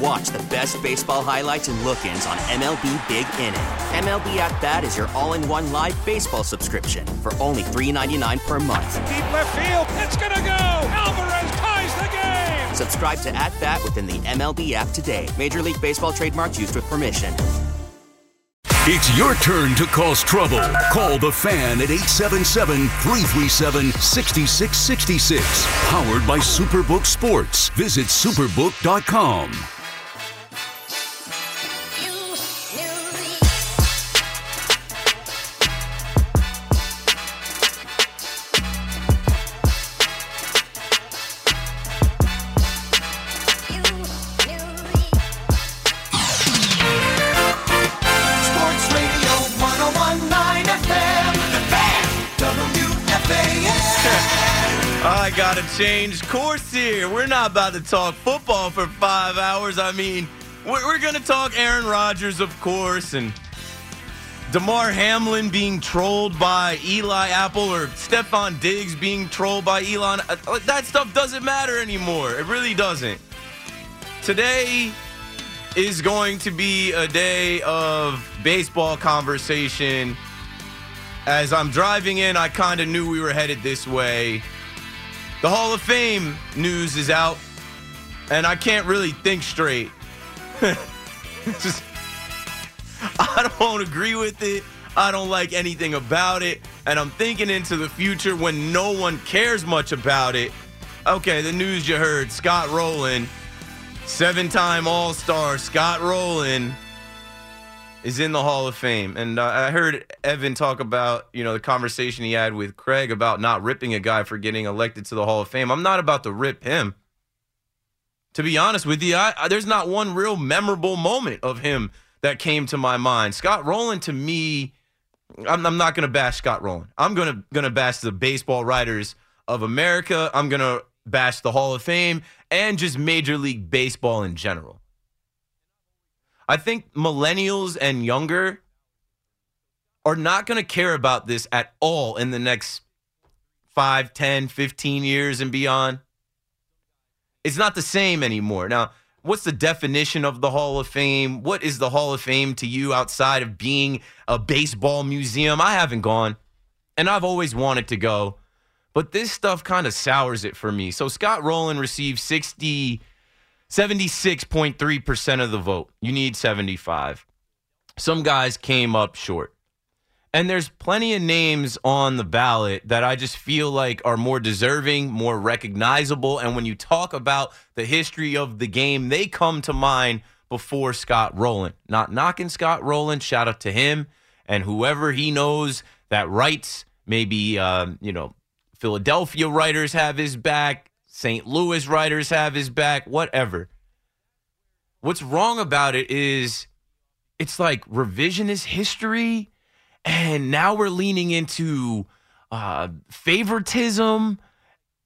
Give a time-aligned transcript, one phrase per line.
[0.00, 3.60] And watch the best baseball highlights and look-ins on MLB Big Inning.
[4.04, 8.94] MLB At Bat is your all-in-one live baseball subscription for only $3.99 per month.
[9.08, 10.88] Deep left field, it's gonna go.
[10.90, 12.74] Alvarez ties the game.
[12.74, 15.28] Subscribe to At Bat within the MLB app today.
[15.38, 17.34] Major League Baseball trademarks used with permission.
[18.84, 20.62] It's your turn to cause trouble.
[20.90, 25.66] Call the fan at 877 337 6666.
[25.90, 27.68] Powered by Superbook Sports.
[27.70, 29.79] Visit superbook.com.
[55.10, 57.08] I gotta change course here.
[57.08, 59.76] We're not about to talk football for five hours.
[59.76, 60.28] I mean,
[60.64, 63.32] we're, we're gonna talk Aaron Rodgers, of course, and
[64.52, 70.20] Damar Hamlin being trolled by Eli Apple or Stefon Diggs being trolled by Elon.
[70.28, 72.34] Uh, That stuff doesn't matter anymore.
[72.34, 73.20] It really doesn't.
[74.22, 74.92] Today
[75.74, 80.16] is going to be a day of baseball conversation.
[81.26, 84.42] As I'm driving in, I kind of knew we were headed this way.
[85.42, 87.38] The Hall of Fame news is out,
[88.30, 89.90] and I can't really think straight.
[91.60, 91.82] Just,
[93.18, 94.62] I don't agree with it.
[94.98, 96.60] I don't like anything about it.
[96.84, 100.52] And I'm thinking into the future when no one cares much about it.
[101.06, 103.26] Okay, the news you heard Scott Rolen,
[104.04, 106.74] seven time All Star Scott Rolen,
[108.02, 109.16] is in the Hall of Fame.
[109.16, 113.10] And uh, I heard Evan talk about, you know, the conversation he had with Craig
[113.10, 115.70] about not ripping a guy for getting elected to the Hall of Fame.
[115.70, 116.94] I'm not about to rip him.
[118.34, 121.90] To be honest with you, I, I, there's not one real memorable moment of him
[122.22, 123.34] that came to my mind.
[123.34, 124.72] Scott Rolen, to me,
[125.46, 126.88] I'm, I'm not going to bash Scott Rolen.
[126.96, 129.14] I'm going to going to bash the baseball writers
[129.48, 130.30] of America.
[130.32, 134.79] I'm going to bash the Hall of Fame and just Major League Baseball in general.
[136.50, 138.60] I think millennials and younger
[140.04, 142.82] are not going to care about this at all in the next
[143.68, 146.00] 5, 10, 15 years and beyond.
[147.44, 148.68] It's not the same anymore.
[148.68, 148.90] Now,
[149.22, 151.44] what's the definition of the Hall of Fame?
[151.44, 155.60] What is the Hall of Fame to you outside of being a baseball museum?
[155.60, 156.36] I haven't gone,
[156.96, 158.38] and I've always wanted to go,
[158.92, 160.90] but this stuff kind of sours it for me.
[160.90, 163.00] So Scott Rolen received 60,
[163.70, 165.90] 76.3% of the vote.
[166.00, 167.26] You need 75.
[167.96, 169.54] Some guys came up short.
[170.32, 174.38] And there's plenty of names on the ballot that I just feel like are more
[174.38, 176.38] deserving, more recognizable.
[176.38, 180.92] And when you talk about the history of the game, they come to mind before
[180.92, 181.72] Scott Rolen.
[181.88, 184.06] Not knocking Scott Rolen, shout out to him
[184.46, 186.84] and whoever he knows that writes.
[187.06, 188.34] Maybe, um, you know,
[188.78, 190.89] Philadelphia writers have his back,
[191.20, 191.46] St.
[191.46, 193.68] Louis writers have his back, whatever.
[195.02, 196.66] What's wrong about it is
[197.38, 199.50] it's like revisionist history
[200.02, 202.06] and now we're leaning into
[202.50, 204.38] uh, favoritism.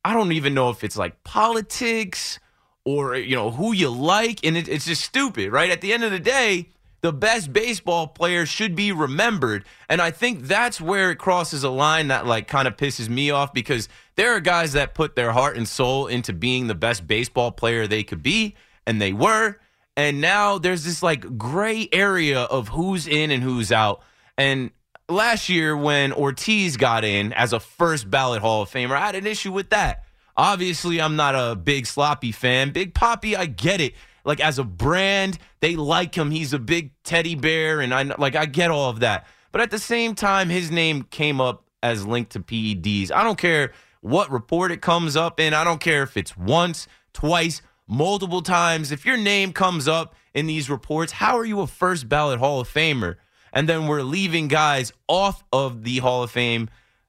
[0.04, 2.38] I don't even know if it's like politics
[2.84, 5.70] or you know who you like, and it, it's just stupid, right?
[5.72, 6.68] At the end of the day,
[7.04, 11.68] the best baseball player should be remembered, and I think that's where it crosses a
[11.68, 15.30] line that like kind of pisses me off because there are guys that put their
[15.30, 18.54] heart and soul into being the best baseball player they could be,
[18.86, 19.60] and they were,
[19.98, 24.00] and now there's this like gray area of who's in and who's out,
[24.38, 24.70] and
[25.06, 29.14] last year when Ortiz got in as a first ballot Hall of Famer, I had
[29.14, 30.04] an issue with that.
[30.38, 32.70] Obviously, I'm not a big sloppy fan.
[32.70, 33.92] Big Papi, I get it.
[34.24, 36.30] Like as a brand, they like him.
[36.30, 39.26] He's a big teddy bear, and I like I get all of that.
[39.52, 43.12] But at the same time, his name came up as linked to PEDs.
[43.12, 45.54] I don't care what report it comes up in.
[45.54, 48.90] I don't care if it's once, twice, multiple times.
[48.90, 52.60] If your name comes up in these reports, how are you a first ballot Hall
[52.60, 53.16] of Famer?
[53.54, 56.68] and then we're leaving guys off of the Hall of Fame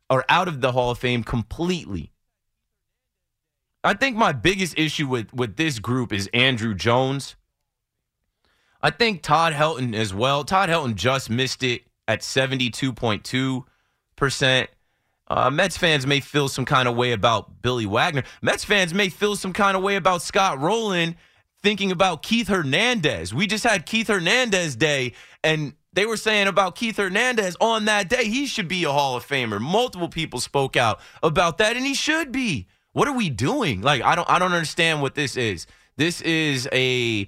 [0.10, 2.12] or out of the Hall of Fame completely.
[3.86, 7.36] I think my biggest issue with with this group is Andruw Jones.
[8.82, 10.44] I think Todd Helton as well.
[10.44, 14.68] Todd Helton just missed it at 72.2%.
[15.28, 18.22] Uh, Mets fans may feel some kind of way about Billy Wagner.
[18.44, 21.16] Mets fans may feel some kind of way about Scott Rolen
[21.64, 23.34] thinking about Keith Hernandez.
[23.34, 28.08] We just had Keith Hernandez Day, and they were saying about Keith Hernandez on that
[28.08, 29.60] day, he should be a Hall of Famer.
[29.60, 32.68] Multiple people spoke out about that, and he should be.
[32.96, 33.82] What are we doing?
[33.82, 35.68] Like, I don't I don't understand what this is.
[35.98, 37.28] This is a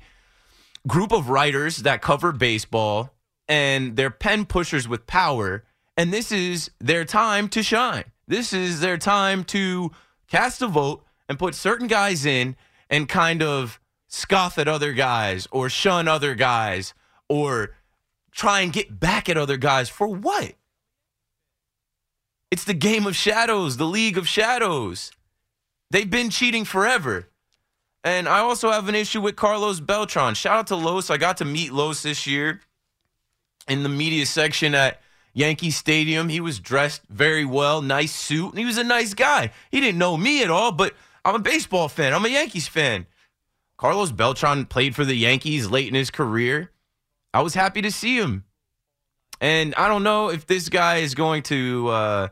[0.87, 3.13] group of writers that cover baseball
[3.49, 5.65] and they're pen pushers with power
[5.97, 8.05] and this is their time to shine.
[8.29, 9.91] This is their time to
[10.29, 12.55] cast a vote and put certain guys in
[12.89, 16.93] and kind of scoff at other guys or shun other guys
[17.27, 17.75] or
[18.31, 20.53] try and get back at other guys for what?
[22.51, 25.11] It's the game of shadows, the league of shadows.
[25.91, 27.27] They've been cheating forever.
[28.03, 30.35] And I also have an issue with Carlos Beltran.
[30.35, 31.09] Shout out to Los.
[31.09, 32.61] I got to meet Los this year
[33.67, 35.01] in the media section at
[35.33, 36.29] Yankee Stadium.
[36.29, 39.51] He was dressed very well, nice suit, and he was a nice guy.
[39.71, 40.93] He didn't know me at all, but
[41.25, 42.13] I'm a baseball fan.
[42.13, 43.07] I'm a Yankees fan.
[43.77, 46.71] Carlos Beltran played for the Yankees late in his career.
[47.33, 48.45] I was happy to see him.
[49.39, 52.27] And I don't know if this guy is going to uh,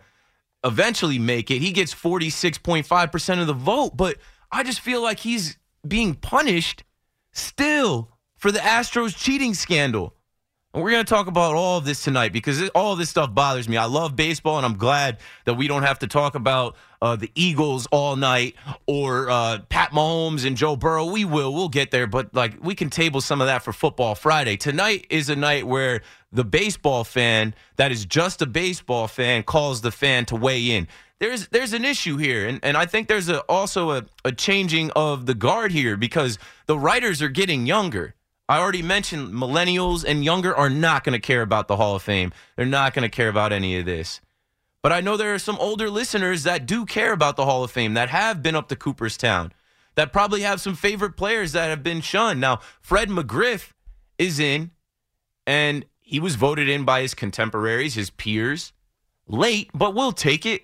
[0.65, 1.59] eventually make it.
[1.59, 4.17] He gets 46.5% of the vote, but
[4.51, 5.57] I just feel like he's
[5.87, 6.83] being punished
[7.31, 10.14] still for the Astros cheating scandal.
[10.75, 13.69] And we're going to talk about all of this tonight because all this stuff bothers
[13.69, 13.77] me.
[13.77, 17.31] I love baseball, and I'm glad that we don't have to talk about uh, the
[17.33, 18.55] Eagles all night
[18.85, 21.05] or uh, Pat Mahomes and Joe Burrow.
[21.05, 21.53] We will.
[21.53, 22.07] We'll get there.
[22.07, 24.57] But, like, we can table some of that for Football Friday.
[24.57, 26.01] Tonight is a night where
[26.33, 30.89] the baseball fan that is just a baseball fan calls the fan to weigh in.
[31.19, 34.91] There's there's an issue here, and, and I think there's a, also a, a changing
[34.91, 38.14] of the guard here because the writers are getting younger.
[38.47, 42.03] I already mentioned millennials and younger are not going to care about the Hall of
[42.03, 42.31] Fame.
[42.55, 44.21] They're not going to care about any of this.
[44.83, 47.71] But I know there are some older listeners that do care about the Hall of
[47.71, 49.51] Fame that have been up to Cooperstown,
[49.95, 52.39] that probably have some favorite players that have been shunned.
[52.39, 53.71] Now, Fred McGriff
[54.19, 54.69] is in,
[55.47, 58.73] and he was voted in by his contemporaries, his peers,
[59.27, 60.61] late, but we'll take it.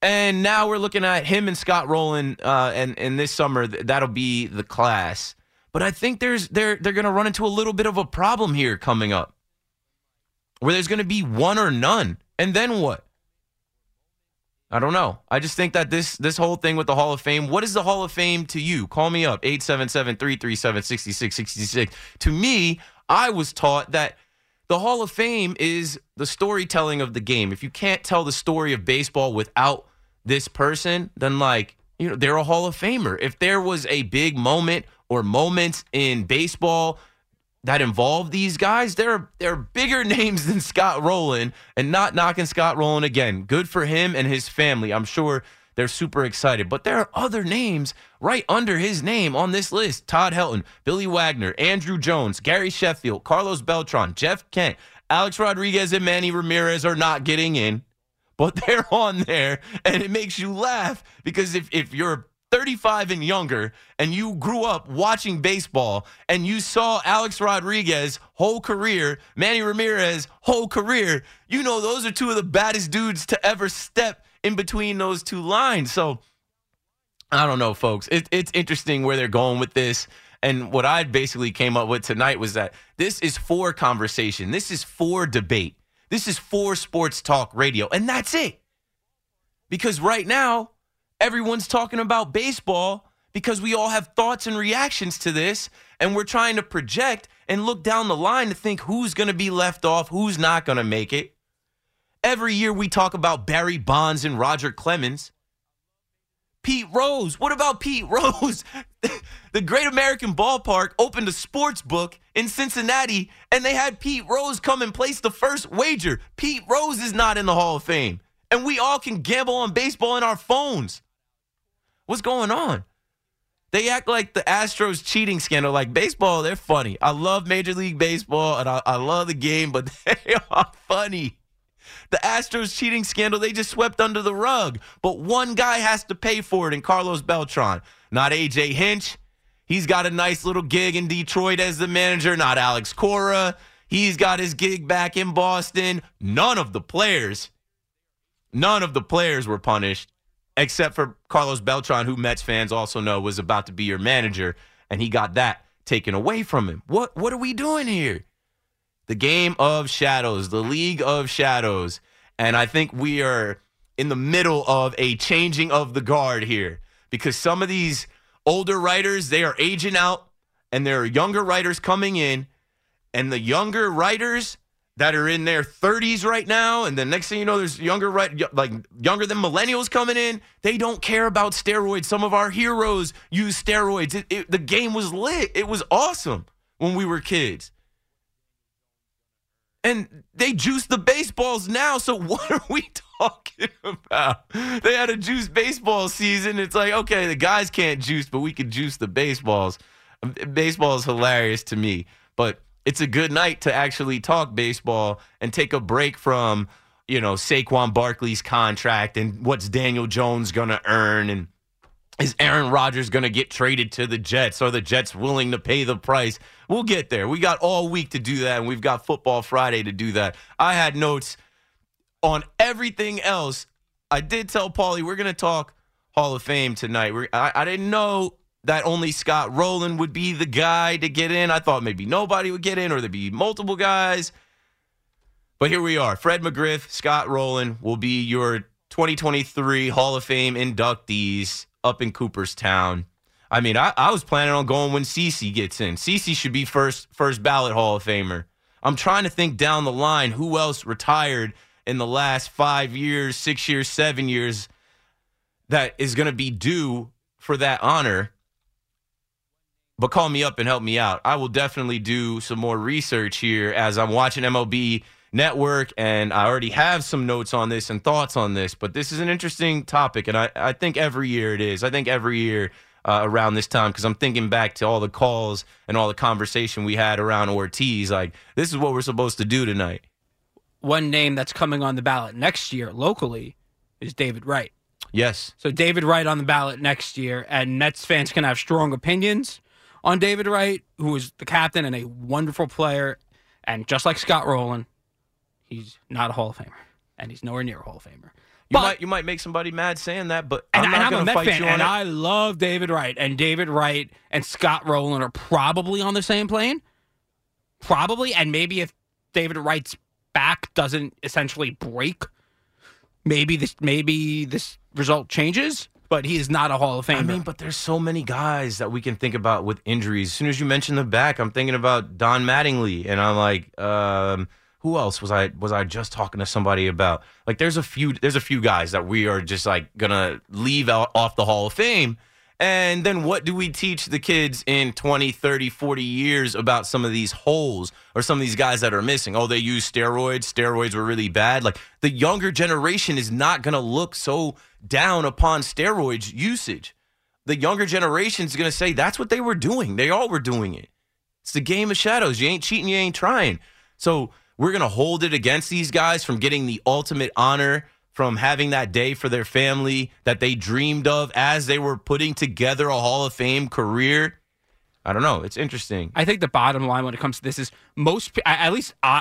[0.00, 4.08] And now we're looking at him and Scott Rolen, uh, and and this summer that'll
[4.08, 5.34] be the class.
[5.78, 8.04] But I think there's they're they're going to run into a little bit of a
[8.04, 9.36] problem here coming up,
[10.58, 13.06] where there's going to be one or none, and then what?
[14.72, 15.20] I don't know.
[15.30, 17.74] I just think that this this whole thing with the Hall of Fame, what is
[17.74, 18.88] the Hall of Fame to you?
[18.88, 21.92] Call me up 877-337-6666.
[22.18, 24.18] To me, I was taught that
[24.66, 27.52] the Hall of Fame is the storytelling of the game.
[27.52, 29.86] If you can't tell the story of baseball without
[30.24, 33.16] this person, then like, you know, they're a Hall of Famer.
[33.20, 36.98] If there was a big moment or moments in baseball
[37.64, 42.76] that involve these guys, they're they're bigger names than Scott Rolen, and not knocking Scott
[42.76, 43.42] Rolen again.
[43.42, 44.92] Good for him and his family.
[44.92, 45.42] I'm sure
[45.74, 46.68] they're super excited.
[46.68, 51.06] But there are other names right under his name on this list: Todd Helton, Billy
[51.06, 54.76] Wagner, Andruw Jones, Gary Sheffield, Carlos Beltran, Jeff Kent,
[55.10, 57.82] Alex Rodriguez, and Manny Ramirez are not getting in.
[58.36, 63.24] But they're on there, and it makes you laugh because if, if you're 35 and
[63.24, 69.62] younger and you grew up watching baseball and you saw Alex Rodriguez whole career, Manny
[69.62, 74.24] Ramirez whole career, you know those are two of the baddest dudes to ever step
[74.42, 75.92] in between those two lines.
[75.92, 76.20] So
[77.30, 78.08] I don't know, folks.
[78.10, 80.06] It, it's interesting where they're going with this.
[80.42, 84.50] And what I basically came up with tonight was that this is for conversation.
[84.50, 85.74] This is for debate.
[86.10, 87.88] This is for sports talk radio.
[87.88, 88.60] And that's it.
[89.68, 90.70] Because right now,
[91.20, 95.70] everyone's talking about baseball because we all have thoughts and reactions to this
[96.00, 99.34] and we're trying to project and look down the line to think who's going to
[99.34, 101.34] be left off, who's not going to make it.
[102.22, 105.32] Every year we talk about Barry Bonds and Roger Clemens.
[106.62, 107.38] Pete Rose.
[107.38, 108.64] What about Pete Rose?
[109.52, 114.60] the Great American Ballpark opened a sports book in Cincinnati and they had Pete Rose
[114.60, 116.20] come and place the first wager.
[116.36, 118.20] Pete Rose is not in the Hall of Fame.
[118.50, 121.02] And we all can gamble on baseball in our phones.
[122.08, 122.84] What's going on?
[123.70, 126.96] They act like the Astros cheating scandal, like baseball, they're funny.
[127.02, 131.36] I love Major League Baseball and I, I love the game, but they are funny.
[132.08, 134.78] The Astros cheating scandal, they just swept under the rug.
[135.02, 139.18] But one guy has to pay for it in Carlos Beltran, not AJ Hinch.
[139.66, 143.54] He's got a nice little gig in Detroit as the manager, not Alex Cora.
[143.86, 146.00] He's got his gig back in Boston.
[146.22, 147.50] None of the players,
[148.50, 150.10] none of the players were punished,
[150.58, 154.56] except for Carlos Beltran, who Mets fans also know was about to be your manager,
[154.90, 156.82] and he got that taken away from him.
[156.86, 158.24] What what are we doing here?
[159.06, 162.00] The game of shadows, the league of shadows.
[162.38, 163.60] And I think we are
[163.96, 168.06] in the middle of a changing of the guard here because some of these
[168.44, 170.28] older writers, they are aging out
[170.70, 172.46] and there are younger writers coming in
[173.14, 174.58] and the younger writers
[174.98, 178.10] that are in their 30s right now and the next thing you know there's younger
[178.10, 180.40] right like younger than millennials coming in.
[180.62, 182.04] They don't care about steroids.
[182.04, 184.14] Some of our heroes use steroids.
[184.14, 185.52] It, it, the game was lit.
[185.54, 186.46] It was awesome
[186.78, 187.70] when we were kids.
[189.84, 192.90] And they juice the baseballs now so what are we
[193.20, 194.50] talking about?
[194.50, 196.58] They had a juice baseball season.
[196.58, 199.78] It's like okay the guys can't juice but we can juice the baseballs.
[200.24, 202.06] Um, baseball is hilarious to me.
[202.34, 206.68] But it's a good night to actually talk baseball and take a break from,
[207.06, 211.48] you know, Saquon Barkley's contract and what's Daniel Jones going to earn and
[212.18, 214.60] is Aaron Rodgers going to get traded to the Jets?
[214.60, 216.38] Are the Jets willing to pay the price?
[216.68, 217.28] We'll get there.
[217.28, 220.36] We got all week to do that, and we've got Football Friday to do that.
[220.58, 221.36] I had notes
[222.22, 223.66] on everything else.
[224.10, 225.74] I did tell Paulie we're going to talk
[226.10, 227.12] Hall of Fame tonight.
[227.32, 228.34] I, I didn't know
[228.68, 231.50] that only Scott Rolen would be the guy to get in.
[231.50, 234.30] I thought maybe nobody would get in or there'd be multiple guys.
[235.58, 236.16] But here we are.
[236.16, 238.60] Fred McGriff, Scott Rolen will be your
[238.90, 243.06] 2023 Hall of Fame inductees up in Cooperstown.
[243.50, 245.94] I mean, I, I was planning on going when CC gets in.
[245.94, 248.44] CC should be first first ballot Hall of Famer.
[248.82, 251.54] I'm trying to think down the line who else retired
[251.86, 254.68] in the last five years, six years, seven years
[255.70, 258.32] that is going to be due for that honor
[259.98, 261.20] but call me up and help me out.
[261.24, 265.02] I will definitely do some more research here as I'm watching MLB
[265.32, 268.74] Network, and I already have some notes on this and thoughts on this.
[268.74, 271.82] But this is an interesting topic, and I, I think every year it is.
[271.82, 272.70] I think every year
[273.04, 276.14] uh, around this time, because I'm thinking back to all the calls and all the
[276.14, 278.10] conversation we had around Ortiz.
[278.10, 280.02] Like, this is what we're supposed to do tonight.
[280.80, 283.56] One name that's coming on the ballot next year locally
[284.00, 284.70] is David Wright.
[285.12, 285.54] Yes.
[285.56, 289.60] So David Wright on the ballot next year, and Nets fans can have strong opinions
[290.04, 293.18] on David Wright, who is the captain and a wonderful player.
[293.64, 294.86] And just like Scott Rolen,
[295.66, 296.72] he's not a Hall of Famer,
[297.18, 298.30] and he's nowhere near a Hall of Famer.
[298.70, 301.26] You but, might you might make somebody mad saying that, but I'm and, not going
[301.26, 301.86] to fight fan, you on and it.
[301.86, 306.48] I love David Wright, and David Wright and Scott Rolen are probably on the same
[306.48, 306.82] plane,
[307.80, 308.34] probably.
[308.34, 308.94] And maybe if
[309.32, 309.96] David Wright's
[310.34, 312.24] back doesn't essentially break,
[313.24, 317.18] maybe this maybe this result changes but he is not a Hall of Famer.
[317.18, 320.28] I mean, but there's so many guys that we can think about with injuries.
[320.28, 323.78] As soon as you mention the back, I'm thinking about Don Mattingly, and I'm like,
[323.80, 324.48] um,
[324.80, 327.22] who else was I was I just talking to somebody about?
[327.46, 330.88] Like, there's a few there's a few guys that we are just like gonna leave
[330.88, 332.16] out off the Hall of Fame.
[332.60, 337.04] And then what do we teach the kids in 20, 30, 40 years about some
[337.04, 339.36] of these holes or some of these guys that are missing?
[339.36, 340.52] Oh, they use steroids.
[340.52, 341.62] Steroids were really bad.
[341.62, 346.96] Like the younger generation is not going to look so down upon steroids usage.
[347.46, 349.94] The younger generation is going to say that's what they were doing.
[349.94, 350.88] They all were doing it.
[351.42, 352.40] It's the game of shadows.
[352.40, 353.60] You ain't cheating, you ain't trying.
[353.96, 357.86] So we're going to hold it against these guys from getting the ultimate honor
[358.18, 362.34] from having that day for their family that they dreamed of as they were putting
[362.34, 364.40] together a Hall of Fame career.
[365.04, 365.44] I don't know.
[365.44, 366.10] It's interesting.
[366.16, 369.20] I think the bottom line when it comes to this is most, at least uh,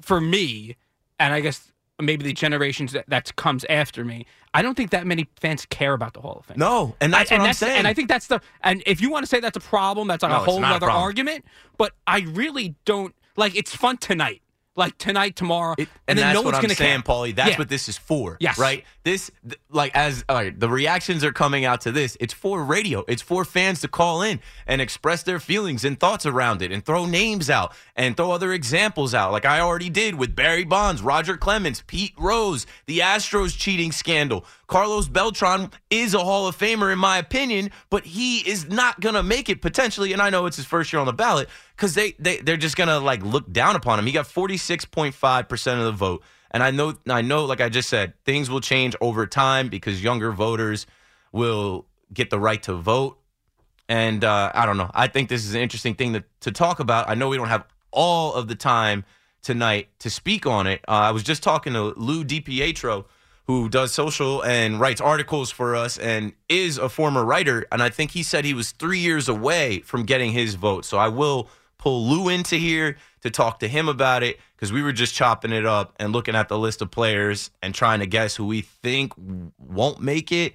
[0.00, 0.74] for me,
[1.20, 5.06] and I guess maybe the generations that, that comes after me, I don't think that
[5.06, 6.56] many fans care about the Hall of Fame.
[6.58, 7.78] No, and that's I, what and I'm saying.
[7.78, 10.24] And I think that's the and if you want to say that's a problem, that's
[10.24, 11.44] like no, a whole other a argument.
[11.78, 13.54] But I really don't like.
[13.54, 14.41] It's fun tonight
[14.74, 17.02] like tonight, tomorrow, it, and, and, then that's no what one's I'm going to saying,
[17.02, 17.14] care.
[17.14, 17.34] Paulie.
[17.34, 17.58] That's yeah.
[17.58, 18.36] what this is for.
[18.40, 18.84] Yes, right.
[19.04, 22.16] This, th- like, as all right, the reactions are coming out to this.
[22.20, 23.04] It's for radio.
[23.08, 26.84] It's for fans to call in and express their feelings and thoughts around it, and
[26.84, 31.02] throw names out and throw other examples out, like I already did with Barry Bonds,
[31.02, 34.44] Roger Clemens, Pete Rose, the Astros cheating scandal.
[34.72, 39.14] Carlos Beltran is a Hall of Famer, in my opinion, but he is not going
[39.14, 40.14] to make it potentially.
[40.14, 42.74] And I know it's his first year on the ballot because they, they, they're just
[42.74, 44.06] going to like look down upon him.
[44.06, 46.24] He got 46.5% of the vote.
[46.52, 50.02] And I know, I know, like I just said, things will change over time because
[50.02, 50.86] younger voters
[51.32, 53.18] will get the right to vote.
[53.90, 54.90] And uh, I don't know.
[54.94, 57.10] I think this is an interesting thing to, to talk about.
[57.10, 59.04] I know we don't have all of the time
[59.42, 60.80] tonight to speak on it.
[60.88, 63.04] Uh, I was just talking to Lou DiPietro
[63.44, 67.66] who does social and writes articles for us and is a former writer.
[67.72, 70.84] And I think he said he was three years away from getting his vote.
[70.84, 74.82] So I will pull Lou into here to talk to him about it because we
[74.82, 78.06] were just chopping it up and looking at the list of players and trying to
[78.06, 79.12] guess who we think
[79.58, 80.54] won't make it.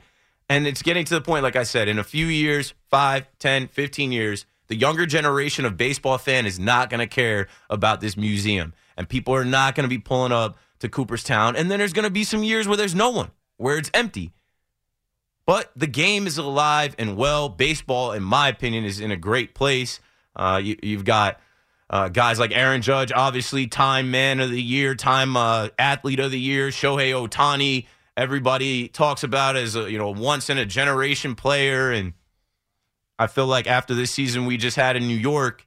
[0.50, 3.68] And it's getting to the point, like I said, in a few years, 5, 10,
[3.68, 8.16] 15 years, the younger generation of baseball fan is not going to care about this
[8.16, 8.74] museum.
[8.96, 11.56] And people are not going to be pulling up to Cooperstown.
[11.56, 14.34] And then there's going to be some years where there's no one, where it's empty.
[15.46, 17.48] But the game is alive and well.
[17.48, 20.00] Baseball, in my opinion, is in a great place.
[20.36, 21.40] Uh, you, you've got
[21.90, 26.32] uh, guys like Aaron Judge, obviously, Time Man of the Year, Time uh, Athlete of
[26.32, 27.86] the Year, Shohei Ohtani.
[28.18, 32.14] Everybody talks about as a you know once in a generation player, and
[33.18, 35.67] I feel like after this season we just had in New York,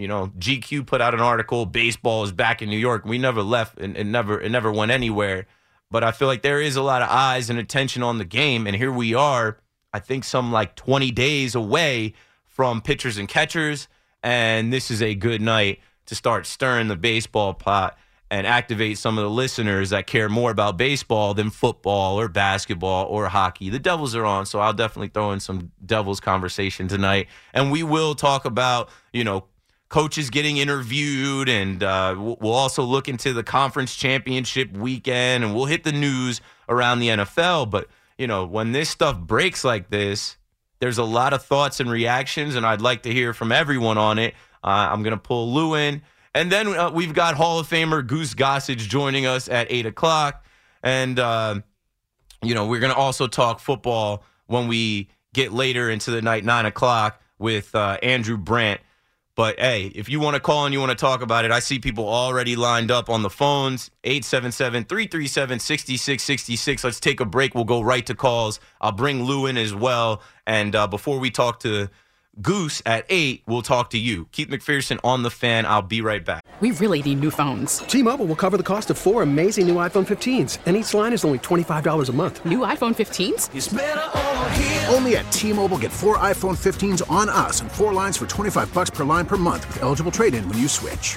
[0.00, 3.04] you know, GQ put out an article, baseball is back in New York.
[3.04, 5.46] We never left and it never it never went anywhere.
[5.90, 8.66] But I feel like there is a lot of eyes and attention on the game,
[8.66, 9.58] and here we are.
[9.92, 12.14] I think some like 20 days away
[12.46, 13.88] from pitchers and catchers
[14.22, 17.96] and this is a good night to start stirring the baseball pot
[18.30, 23.06] and activate some of the listeners that care more about baseball than football or basketball
[23.06, 23.70] or hockey.
[23.70, 27.26] The Devils are on, so I'll definitely throw in some Devils conversation tonight.
[27.52, 29.46] And we will talk about, you know,
[29.90, 35.66] coaches getting interviewed, and uh, we'll also look into the conference championship weekend, and we'll
[35.66, 37.70] hit the news around the NFL.
[37.70, 40.38] But, you know, when this stuff breaks like this,
[40.78, 44.18] there's a lot of thoughts and reactions, and I'd like to hear from everyone on
[44.18, 44.34] it.
[44.64, 46.02] Uh, I'm to pull Lou in.
[46.34, 50.44] And then uh, we've got Hall of Famer Goose Gossage joining us at 8 o'clock.
[50.82, 51.60] And, uh,
[52.42, 56.66] you know, we're to also talk football when we get later into the night, 9
[56.66, 58.80] o'clock, with uh, Andrew Brandt.
[59.40, 61.60] But hey, if you want to call and you want to talk about it, I
[61.60, 66.84] see people already lined up on the phones 877 337 6666.
[66.84, 67.54] Let's take a break.
[67.54, 68.60] We'll go right to calls.
[68.82, 70.20] I'll bring Lou in as well.
[70.46, 71.88] And uh, before we talk to
[72.40, 74.26] Goose at 8, we'll talk to you.
[74.32, 75.66] Keith McPherson on the fan.
[75.66, 76.44] I'll be right back.
[76.60, 77.78] We really need new phones.
[77.78, 81.14] T Mobile will cover the cost of four amazing new iPhone 15s, and each line
[81.14, 82.44] is only $25 a month.
[82.44, 83.48] New iPhone 15s?
[84.92, 88.74] Only at T Mobile get four iPhone 15s on us and four lines for 25
[88.74, 91.16] bucks per line per month with eligible trade in when you switch.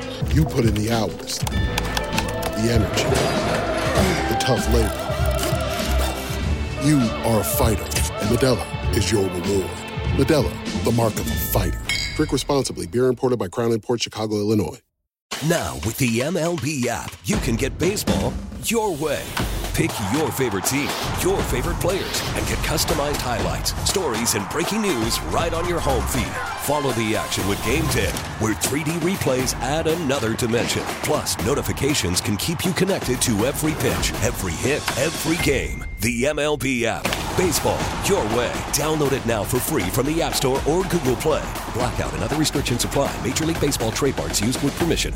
[0.33, 3.03] You put in the hours, the energy,
[4.29, 4.87] the tough labor.
[6.87, 9.69] You are a fighter, and Modelo is your reward.
[10.15, 11.81] Modelo, the mark of a fighter.
[12.15, 12.87] Drink responsibly.
[12.87, 14.79] Beer imported by Crown Port Chicago, Illinois.
[15.49, 18.31] Now, with the MLB app, you can get baseball
[18.63, 19.23] your way.
[19.73, 20.89] Pick your favorite team,
[21.21, 26.05] your favorite players, and get customized highlights, stories, and breaking news right on your home
[26.07, 26.50] feed.
[26.63, 30.83] Follow the action with Game 10, where 3D replays add another dimension.
[31.01, 35.83] Plus, notifications can keep you connected to every pitch, every hit, every game.
[36.01, 37.03] The MLB app.
[37.35, 38.51] Baseball, your way.
[38.73, 41.43] Download it now for free from the App Store or Google Play.
[41.73, 43.11] Blackout and other restrictions apply.
[43.25, 45.15] Major League Baseball trademarks used with permission.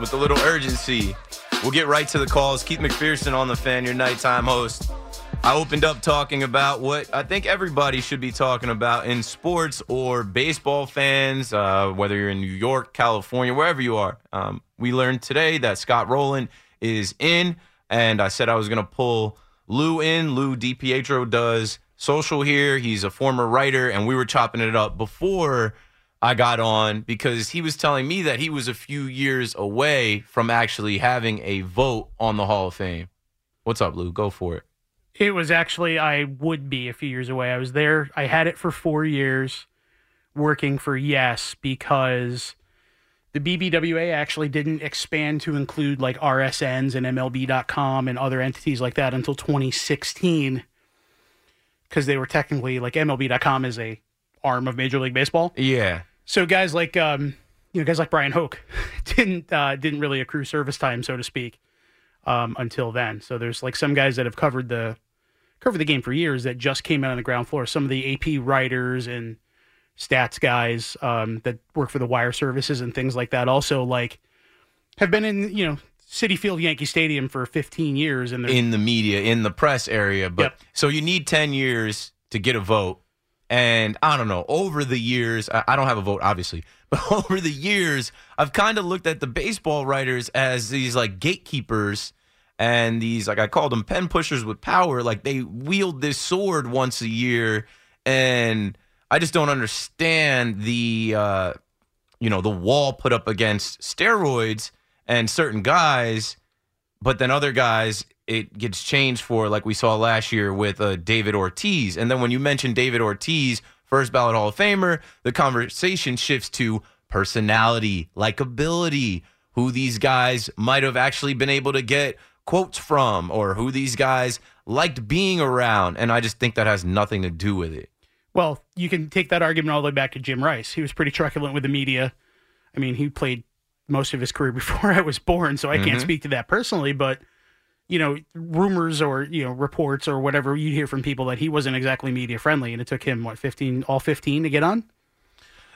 [0.00, 1.16] with a little urgency.
[1.62, 2.62] We'll get right to the calls.
[2.62, 4.90] Keith McPherson on the fan, your nighttime host.
[5.42, 9.82] I opened up talking about what I think everybody should be talking about in sports
[9.88, 14.18] or baseball fans, uh, whether you're in New York, California, wherever you are.
[14.32, 16.48] Um, we learned today that Scott Rolen
[16.80, 17.56] is in,
[17.90, 20.34] and I said I was going to pull Lou in.
[20.34, 22.78] Lou DiPietro does social here.
[22.78, 25.74] He's a former writer, and we were chopping it up before
[26.24, 30.20] I got on because he was telling me that he was a few years away
[30.20, 33.10] from actually having a vote on the Hall of Fame.
[33.64, 34.10] What's up, Lou?
[34.10, 34.62] Go for it.
[35.14, 37.52] It was actually, I would be a few years away.
[37.52, 39.66] I was there, I had it for four years
[40.34, 42.56] working for Yes because
[43.32, 48.94] the BBWA actually didn't expand to include like RSNs and MLB.com and other entities like
[48.94, 50.64] that until 2016
[51.86, 54.00] because they were technically like MLB.com is a
[54.42, 55.52] arm of Major League Baseball.
[55.54, 56.02] Yeah.
[56.24, 57.36] So guys like um,
[57.72, 58.58] you know, guys like Bryan Hoch
[59.04, 61.60] didn't uh, didn't really accrue service time, so to speak,
[62.24, 63.20] um, until then.
[63.20, 64.96] So there's like some guys that have covered the
[65.60, 67.66] covered the game for years that just came out on the ground floor.
[67.66, 69.36] Some of the AP writers and
[69.98, 74.18] stats guys um, that work for the wire services and things like that also like
[74.98, 78.78] have been in you know Citi Field Yankee Stadium for 15 years and in the
[78.78, 80.30] media, in the press area.
[80.30, 83.00] But so you need 10 years to get a vote.
[83.54, 87.40] And I don't know, over the years, I don't have a vote, obviously, but over
[87.40, 92.12] the years, I've kind of looked at the baseball writers as these like gatekeepers
[92.58, 95.04] and these, like I called them pen pushers with power.
[95.04, 97.68] Like they wield this sword once a year.
[98.04, 98.76] And
[99.08, 101.52] I just don't understand the, uh,
[102.18, 104.72] you know, the wall put up against steroids
[105.06, 106.38] and certain guys
[107.04, 110.96] but then other guys it gets changed for like we saw last year with uh,
[110.96, 111.96] David Ortiz.
[111.96, 116.48] And then when you mention David Ortiz, first ballot Hall of Famer, the conversation shifts
[116.50, 123.30] to personality, likability, who these guys might have actually been able to get quotes from,
[123.30, 125.96] or who these guys liked being around.
[125.96, 127.88] And I just think that has nothing to do with it.
[128.34, 130.72] Well, you can take that argument all the way back to Jim Rice.
[130.72, 132.12] He was pretty truculent with the media.
[132.76, 133.44] I mean, he played
[133.88, 136.02] most of his career before I was born, so I can't Mhm.
[136.02, 137.20] speak to that personally, but
[137.88, 141.48] you know, rumors or, you know, reports or whatever you'd hear from people that he
[141.48, 144.82] wasn't exactly media friendly and it took him what 15 all 15 to get on.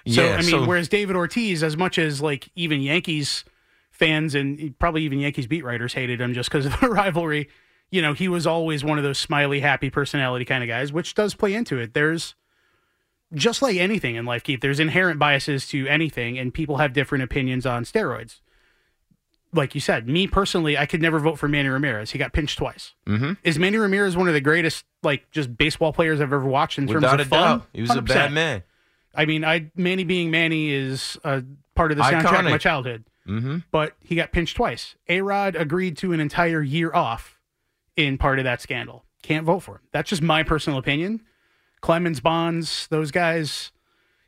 [0.07, 3.45] So Yeah, I mean, so- whereas David Ortiz as much as like even Yankees
[3.91, 7.49] fans and probably even Yankees beat writers hated him just because of the rivalry,
[7.91, 11.15] you know, he was always one of those smiley happy personality kind of guys, which
[11.15, 11.95] does play into it.
[11.95, 12.35] There's
[13.35, 17.25] just like anything in life, Keith, there's inherent biases to anything, and people have different
[17.25, 18.41] opinions on steroids.
[19.53, 22.11] Like you said, me personally, I could never vote for Manny Ramirez.
[22.11, 22.95] He got pinched twice.
[23.07, 23.33] Mm-hmm.
[23.45, 26.87] Is Manny Ramirez one of the greatest, like, just baseball players I've ever watched in
[26.87, 27.59] terms of a fun?
[27.59, 27.67] doubt.
[27.73, 28.07] He was a 100%.
[28.07, 28.63] bad man.
[29.15, 31.43] I mean, I Manny being Manny is a
[31.75, 33.05] part of the soundtrack of my childhood.
[33.27, 33.59] Mm-hmm.
[33.71, 34.97] But he got pinched twice.
[35.09, 37.39] A Rod agreed to an entire year off
[37.97, 39.05] in part of that scandal.
[39.23, 39.81] Can't vote for him.
[39.93, 41.23] That's just my personal opinion.
[41.81, 43.71] Clemens Bonds, those guys,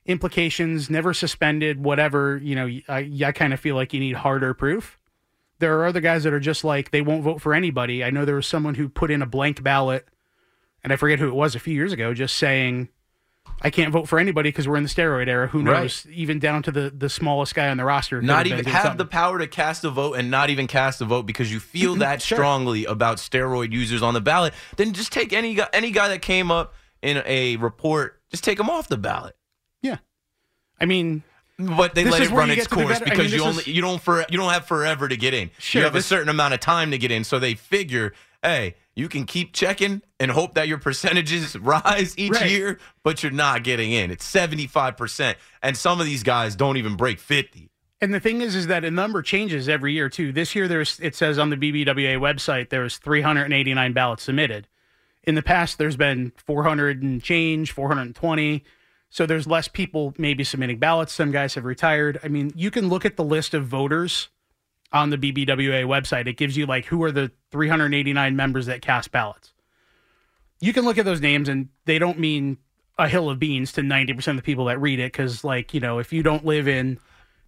[0.06, 2.36] implications, never suspended, whatever.
[2.36, 4.98] You know, I, I kind of feel like you need harder proof.
[5.60, 8.02] There are other guys that are just like they won't vote for anybody.
[8.02, 10.08] I know there was someone who put in a blank ballot,
[10.82, 12.88] and I forget who it was a few years ago, just saying,
[13.62, 15.82] "I can't vote for anybody because we're in the steroid era." Who Right.
[15.82, 16.06] knows?
[16.10, 18.98] Even down to the the smallest guy on the roster, Not even have something.
[18.98, 21.94] the power to cast a vote and not even cast a vote because you feel
[21.96, 22.36] that Sure.
[22.36, 26.22] strongly about steroid users on the ballot, then just take any guy, any guy that
[26.22, 29.36] came up in a report, just take him off the ballot.
[29.82, 29.98] Yeah,
[30.80, 31.22] I mean,
[31.66, 33.40] but they this let it run its get to the course better- I because mean,
[33.40, 35.50] you only is- you don't for you don't have forever to get in.
[35.58, 38.12] Sure, you have this- a certain amount of time to get in, so they figure,
[38.42, 42.50] hey, you can keep checking and hope that your percentages rise each Right.
[42.50, 44.10] year, but you're not getting in.
[44.10, 47.70] It's seventy five percent, and some of these guys don't even break fifty.
[48.02, 50.32] And the thing is, is that a number changes every year too.
[50.32, 54.68] This year, there's it says on the BBWA website there was 389 ballots submitted.
[55.24, 58.64] In the past, there's been 400 and change, 420.
[59.10, 61.12] So there's less people maybe submitting ballots.
[61.12, 62.20] Some guys have retired.
[62.22, 64.28] I mean, you can look at the list of voters
[64.92, 66.26] on the BBWA website.
[66.28, 69.52] It gives you like who are the 389 members that cast ballots.
[70.60, 72.58] You can look at those names, and they don't mean
[72.98, 75.10] a hill of beans to 90% of the people that read it.
[75.12, 76.98] Because, like, you know, if you don't live in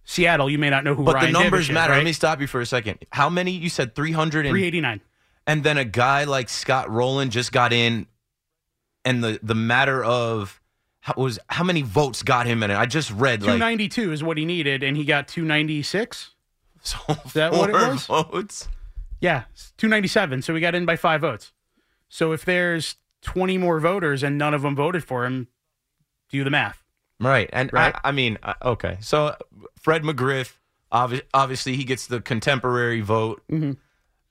[0.03, 1.91] Seattle, you may not know who But Ryan the numbers Divish is, matter.
[1.91, 1.97] right?
[1.97, 3.05] Let me stop you for a second.
[3.11, 3.51] How many?
[3.51, 5.01] You said 300 and 389.
[5.45, 8.07] And then a guy like Scott Rolen just got in,
[9.05, 10.59] and the the matter of
[11.05, 12.75] how was how many votes got him in it.
[12.77, 16.29] I just read like 292 is what he needed, and he got 296.
[16.85, 18.05] So is that what it was?
[18.07, 18.67] votes.
[19.21, 19.43] Yeah,
[19.77, 20.41] 297.
[20.41, 21.53] So we got in by five votes.
[22.09, 25.47] So if there's 20 more voters and none of them voted for him,
[26.29, 26.83] do the math.
[27.21, 27.49] Right.
[27.53, 27.95] And Right.
[28.03, 28.97] I, I mean, uh, okay.
[28.99, 29.33] So
[29.79, 30.55] Fred McGriff,
[30.91, 33.77] obvi- obviously, he gets the contemporary vote Mhm.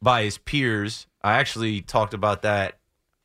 [0.02, 1.06] by his peers.
[1.22, 2.78] I actually talked about that,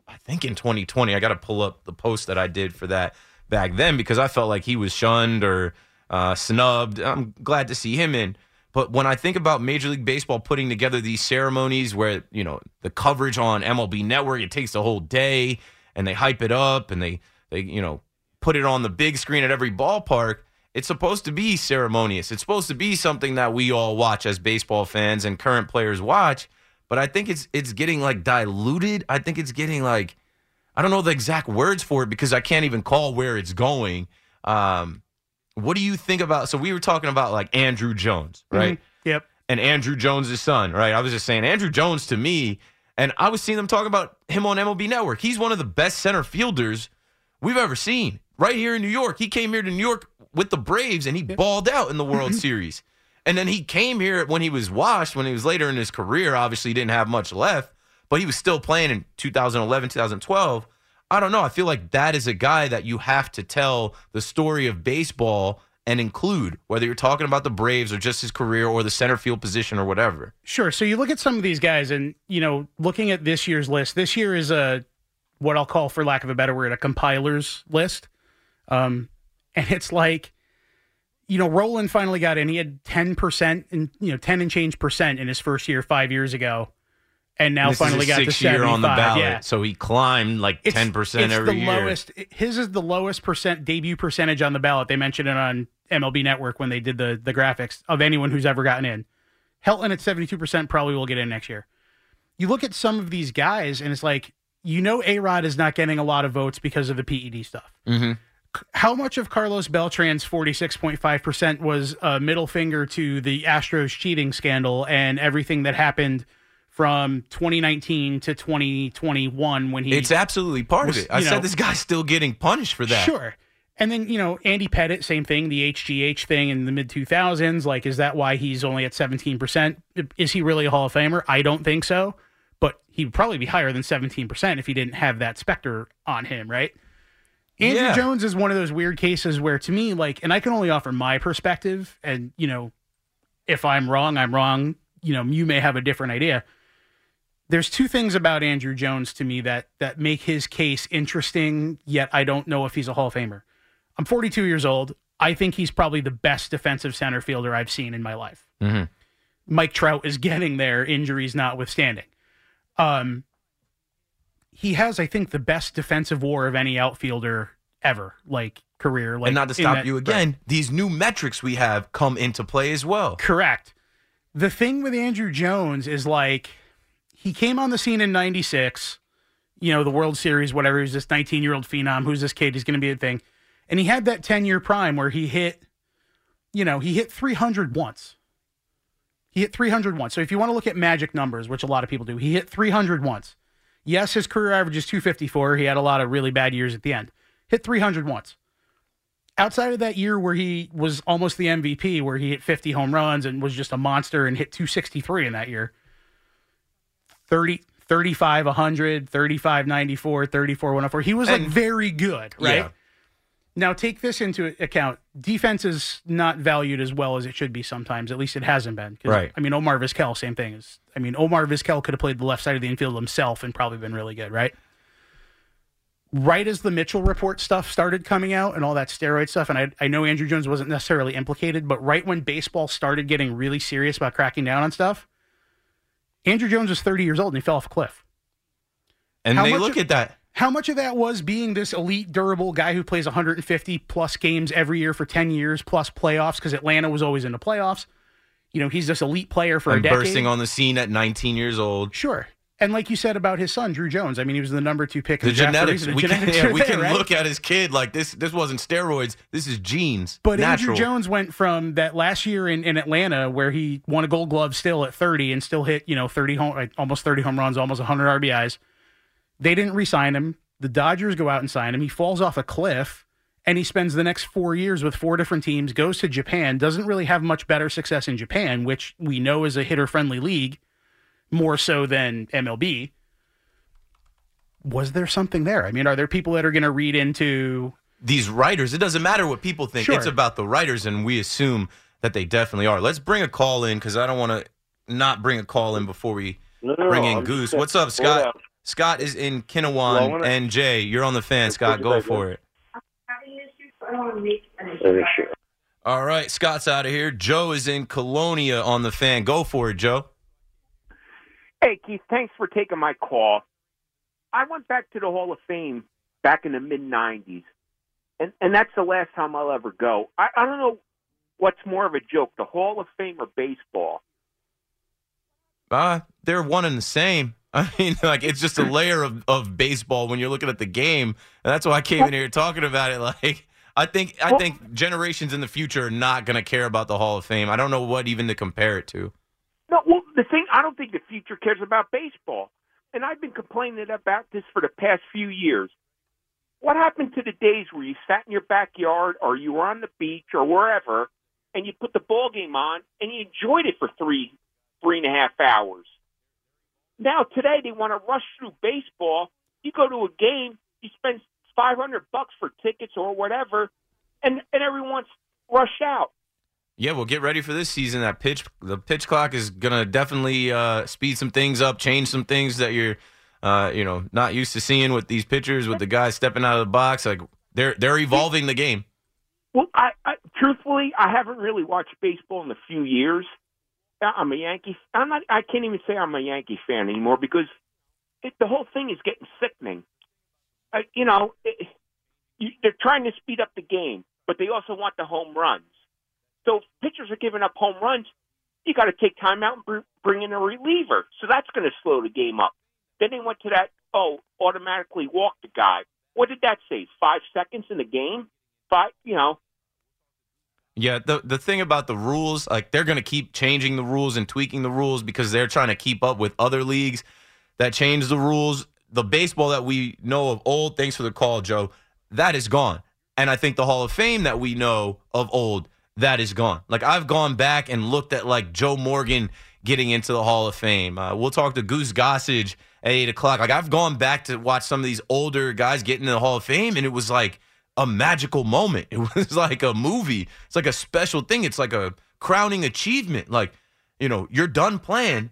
[0.08, 1.14] I think in 2020.
[1.14, 3.14] I got to pull up the post that I did for that
[3.50, 5.74] back then because I felt like he was shunned or
[6.10, 7.00] uh, snubbed.
[7.00, 8.36] I'm glad to see him in.
[8.74, 12.60] But when I think about Major League Baseball putting together these ceremonies where, you know,
[12.82, 15.60] the coverage on MLB Network, it takes a whole day
[15.96, 18.02] and they hype it up and they, they you know,
[18.40, 20.40] put it on the big screen at every ballpark.
[20.74, 22.32] It's supposed to be ceremonious.
[22.32, 26.00] It's supposed to be something that we all watch as baseball fans and current players
[26.00, 26.48] watch.
[26.88, 29.04] But I think it's it's getting like diluted.
[29.10, 30.16] I think it's getting like
[30.78, 33.52] I don't know the exact words for it because I can't even call where it's
[33.52, 34.08] going.
[34.44, 35.02] Um,
[35.56, 36.50] what do you think about?
[36.50, 38.78] So we were talking about like Andruw Jones, right?
[38.78, 38.82] Mhm.
[39.06, 39.26] Yep.
[39.50, 40.94] And Andruw Jones' son, right?
[40.94, 42.60] I was just saying Andruw Jones to me,
[42.98, 45.20] and I was seeing them talk about him on MLB Network.
[45.20, 46.90] He's one of the best center fielders
[47.42, 49.18] we've ever seen right here in New York.
[49.20, 52.06] He came here to New York with the Braves and he balled out in the
[52.06, 52.84] World Series.
[53.26, 55.92] And then he came here when he was washed, when he was later in his
[55.92, 56.36] career.
[56.36, 57.74] Obviously, he didn't have much left,
[58.10, 60.68] but he was still playing in 2011, 2012.
[61.10, 61.42] I don't know.
[61.42, 64.84] I feel like that is a guy that you have to tell the story of
[64.84, 68.90] baseball and include, whether you're talking about the Braves or just his career or the
[68.90, 70.34] center field position or whatever.
[70.44, 70.70] Sure.
[70.70, 73.70] So you look at some of these guys, and you know, looking at this year's
[73.70, 74.84] list, this year is a
[75.40, 78.10] what I'll call, for lack of a better word, a compiler's list.
[78.68, 79.08] Um,
[79.56, 80.34] and it's like,
[81.30, 82.50] you know, Rolen finally got in.
[82.50, 85.82] He had ten percent, and you know, ten and change percent in his first year
[85.82, 86.68] five years ago,
[87.40, 88.98] and now This finally got to year on the 75.
[88.98, 89.40] ballot, Yeah.
[89.42, 91.68] so he climbed like ten percent it's every the year.
[91.82, 94.88] Lowest, his is the lowest percent debut percentage on the ballot.
[94.88, 98.46] They mentioned it on MLB Network when they did the the graphics of anyone who's
[98.46, 99.06] ever gotten in.
[99.66, 101.68] Helton at seventy two percent probably will get in next year.
[102.38, 105.58] You look at some of these guys, and it's like you know, A Rod is
[105.58, 107.72] not getting a lot of votes because of the PED stuff.
[107.88, 108.14] Mm-hmm.
[108.74, 113.22] How much of Carlos Beltran's forty six point five percent was a middle finger to
[113.22, 116.26] the Astros cheating scandal and everything that happened?
[116.78, 121.12] From 2019 to 2021, when he It's absolutely part was, of it.
[121.12, 123.04] I you know, said this guy's still getting punished for that.
[123.04, 123.36] Sure.
[123.78, 127.66] And then, you know, Andy Pettitte, same thing, the HGH thing in the mid 2000s.
[127.66, 129.78] Like, is that why he's only at 17%?
[130.18, 131.24] Is he really a Hall of Famer?
[131.28, 132.14] I don't think so.
[132.60, 136.26] But he would probably be higher than 17% if he didn't have that specter on
[136.26, 136.76] him, right?
[137.60, 137.96] Andrew Yeah.
[137.96, 140.70] Jones is one of those weird cases where, to me, like, and I can only
[140.70, 141.98] offer my perspective.
[142.04, 142.72] And, you know,
[143.48, 144.76] if I'm wrong, I'm wrong.
[145.02, 146.44] You know, you may have a different idea
[147.50, 152.10] there's two things about Andruw Jones to me that that make his case interesting, yet
[152.12, 153.44] I don't know if he's a Hall of Famer.
[153.98, 154.94] I'm 42 years old.
[155.20, 158.48] I think he's probably the best defensive center fielder I've seen in my life.
[158.62, 158.84] Mm-hmm.
[159.48, 162.04] Mike Trout is getting there, injuries notwithstanding.
[162.78, 163.24] Um,
[164.52, 169.18] he has, I think, the best defensive WAR of any outfielder ever, like career.
[169.18, 172.44] Like and not to stop that- you again, these new metrics we have come into
[172.44, 173.16] play as well.
[173.16, 173.74] Correct.
[174.36, 176.50] The thing with Andruw Jones is like
[177.20, 179.00] he came on the scene in 96,
[179.60, 180.80] you know, the World Series, whatever.
[180.80, 182.04] He's this 19 year old phenom.
[182.04, 182.54] Who's this kid?
[182.54, 183.22] He's going to be a thing.
[183.68, 185.64] And he had that 10 year prime where he hit,
[186.54, 188.16] you know, he hit 300 once.
[189.32, 190.14] He hit 300 once.
[190.14, 192.18] So if you want to look at magic numbers, which a lot of people do,
[192.18, 193.36] he hit 300 once.
[193.84, 195.58] Yes, his career average is 254.
[195.58, 197.12] He had a lot of really bad years at the end.
[197.48, 198.36] Hit 300 once
[199.38, 202.94] outside of that year where he was almost the MVP, where he hit 50 home
[202.94, 205.74] runs and was just a monster and hit 263 in that year,
[207.28, 211.02] 30, 35, 100, 35, 94, 34, 104.
[211.02, 212.56] He was like And- very good, right?
[212.56, 212.70] Yeah.
[213.56, 215.00] Now take this into account.
[215.20, 218.12] Defense is not valued as well as it should be sometimes.
[218.12, 219.00] At least it hasn't been.
[219.04, 219.32] Right.
[219.36, 220.54] I mean, Omar Vizquel, same thing.
[220.54, 223.42] Is I mean, Omar Vizquel could have played the left side of the infield himself
[223.44, 224.54] and probably been really good, right?
[226.14, 229.58] Right as the Mitchell report stuff started coming out and all that steroid stuff, and
[229.58, 233.60] I, I know Andruw Jones wasn't necessarily implicated, but right when baseball started getting really
[233.60, 235.06] serious about cracking down on stuff,
[236.26, 238.04] Andruw Jones was 30 years old and he fell off a cliff.
[239.24, 240.18] And How they look of- at that.
[240.34, 244.52] How much of that was being this elite, durable guy who plays 150 plus games
[244.52, 247.88] every year for 10 years plus playoffs because Atlanta was always in the playoffs?
[248.52, 249.98] You know, he's this elite player for and a decade.
[250.00, 251.96] bursting on the scene at 19 years old.
[251.96, 252.28] Sure.
[252.60, 254.88] And like you said about his son, Drew Jones, I mean, he was the number
[254.88, 255.22] two pick.
[255.22, 255.86] in The draft genetics.
[255.86, 256.94] The we can, yeah, we there, can right?
[256.94, 258.14] look at his kid like this.
[258.14, 259.16] This wasn't steroids.
[259.32, 260.20] This is genes.
[260.24, 260.76] But natural.
[260.76, 264.30] Andruw Jones went from that last year in, in Atlanta where he won a gold
[264.30, 267.38] glove still at 30 and still hit, you know, 30 home, like, almost 30 home
[267.38, 268.58] runs, almost 100 RBIs.
[269.40, 270.36] They didn't re-sign him.
[270.60, 271.82] The Dodgers go out and sign him.
[271.82, 273.06] He falls off a cliff
[273.46, 276.86] and he spends the next four years with four different teams, goes to Japan, doesn't
[276.86, 280.60] really have much better success in Japan, which we know is a hitter-friendly league,
[281.32, 282.92] more so than MLB.
[284.64, 285.66] Was there something there?
[285.66, 289.02] I mean, are there people that are going to read into these writers, it doesn't
[289.02, 289.86] matter what people think.
[289.86, 289.96] Sure.
[289.96, 291.68] It's about the writers, and we assume
[292.02, 292.80] that they definitely are.
[292.80, 295.86] Let's bring a call in because I don't want to not bring a call in
[295.86, 297.54] before we No, no, bring no, in I'm Goose.
[297.54, 298.28] What's up, Scott?
[298.28, 298.38] up.
[298.64, 301.50] Scott is in Well, Kinawan, wanna- and Jay, you're on the fan.
[301.52, 302.40] Scott, go for it.
[305.86, 307.12] All right, Scott's out of here.
[307.12, 309.24] Joe is in Colonia on the fan.
[309.24, 310.08] Go for it, Joe.
[311.62, 313.42] Hey, Keith, thanks for taking my call.
[314.32, 315.86] I went back to the Hall of Fame
[316.22, 317.44] back in the mid 90s,
[318.20, 320.10] and, and that's the last time I'll ever go.
[320.18, 320.80] I, I don't know
[321.38, 324.02] what's more of a joke, the Hall of Fame or baseball.
[325.72, 327.36] Uh, they're one and the same.
[327.54, 330.66] I mean, like it's just a layer of, of baseball when you're looking at the
[330.66, 333.00] game, and that's why I came in here talking about it.
[333.24, 336.88] Like, I think I think generations in the future are not going to care about
[336.88, 337.48] the Hall of Fame.
[337.48, 339.14] I don't know what even to compare it to.
[339.70, 342.52] No, well, the thing, I don't think the future cares about baseball.
[342.94, 345.72] And I've been complaining about this for the past few years.
[346.60, 349.82] what happened to the days where you sat in your backyard or you were on
[349.82, 351.10] the beach or wherever
[351.54, 354.32] and you put the ball game on and you enjoyed it for three,
[354.84, 355.86] three and a half hours?
[357.00, 359.30] Now today they want to rush through baseball.
[359.64, 361.22] You go to a game, you spend
[361.56, 363.70] five hundred bucks for tickets or whatever,
[364.24, 365.08] and and everyone's
[365.52, 366.12] rushed out.
[366.80, 368.02] Yeah, well, get ready for this season.
[368.02, 372.24] That pitch, the pitch clock is gonna definitely uh, speed some things up, change some
[372.24, 372.98] things that you're,
[373.42, 376.60] uh, you know, not used to seeing with these pitchers, with the guys stepping out
[376.60, 377.08] of the box.
[377.08, 377.22] Like
[377.56, 378.86] they're they're evolving the game.
[379.56, 383.26] Well, I, I truthfully, I haven't really watched baseball in a few years.
[384.00, 384.78] I'm a Yankee.
[384.94, 385.24] I'm not.
[385.30, 387.48] I can't even say I'm a Yankee fan anymore because
[388.22, 389.82] it, the whole thing is getting sickening.
[390.72, 391.68] Uh, you know, it,
[392.38, 395.64] you, they're trying to speed up the game, but they also want the home runs.
[396.48, 398.08] So if pitchers are giving up home runs,
[398.66, 401.06] you got to take time out and bring in a reliever.
[401.20, 402.54] So that's going to slow the game up.
[403.00, 405.82] Then they went to that, oh, automatically walk the guy.
[406.14, 406.88] What did that say?
[407.00, 408.28] Five seconds in the game?
[408.70, 409.40] Five, you know.
[410.76, 414.16] Yeah, the the thing about the rules, like they're going to keep changing the rules
[414.16, 417.04] and tweaking the rules because they're trying to keep up with other leagues
[417.58, 418.68] that change the rules.
[418.92, 421.72] The baseball that we know of old, thanks for the call, Joe,
[422.12, 422.84] that is gone.
[423.18, 426.62] And I think the Hall of Fame that we know of old, that is gone.
[426.68, 429.30] Like I've gone back and looked at like Joe Morgan
[429.64, 430.98] getting into the Hall of Fame.
[430.98, 433.40] Uh, we'll talk to Goose Gossage at eight o'clock.
[433.40, 436.38] Like I've gone back to watch some of these older guys get into the Hall
[436.38, 437.40] of Fame, and it was like
[437.76, 438.88] a magical moment.
[438.92, 440.28] It was like a movie.
[440.46, 441.44] It's like a special thing.
[441.44, 443.30] It's like a crowning achievement.
[443.30, 443.54] Like,
[444.00, 445.32] you know, you're done playing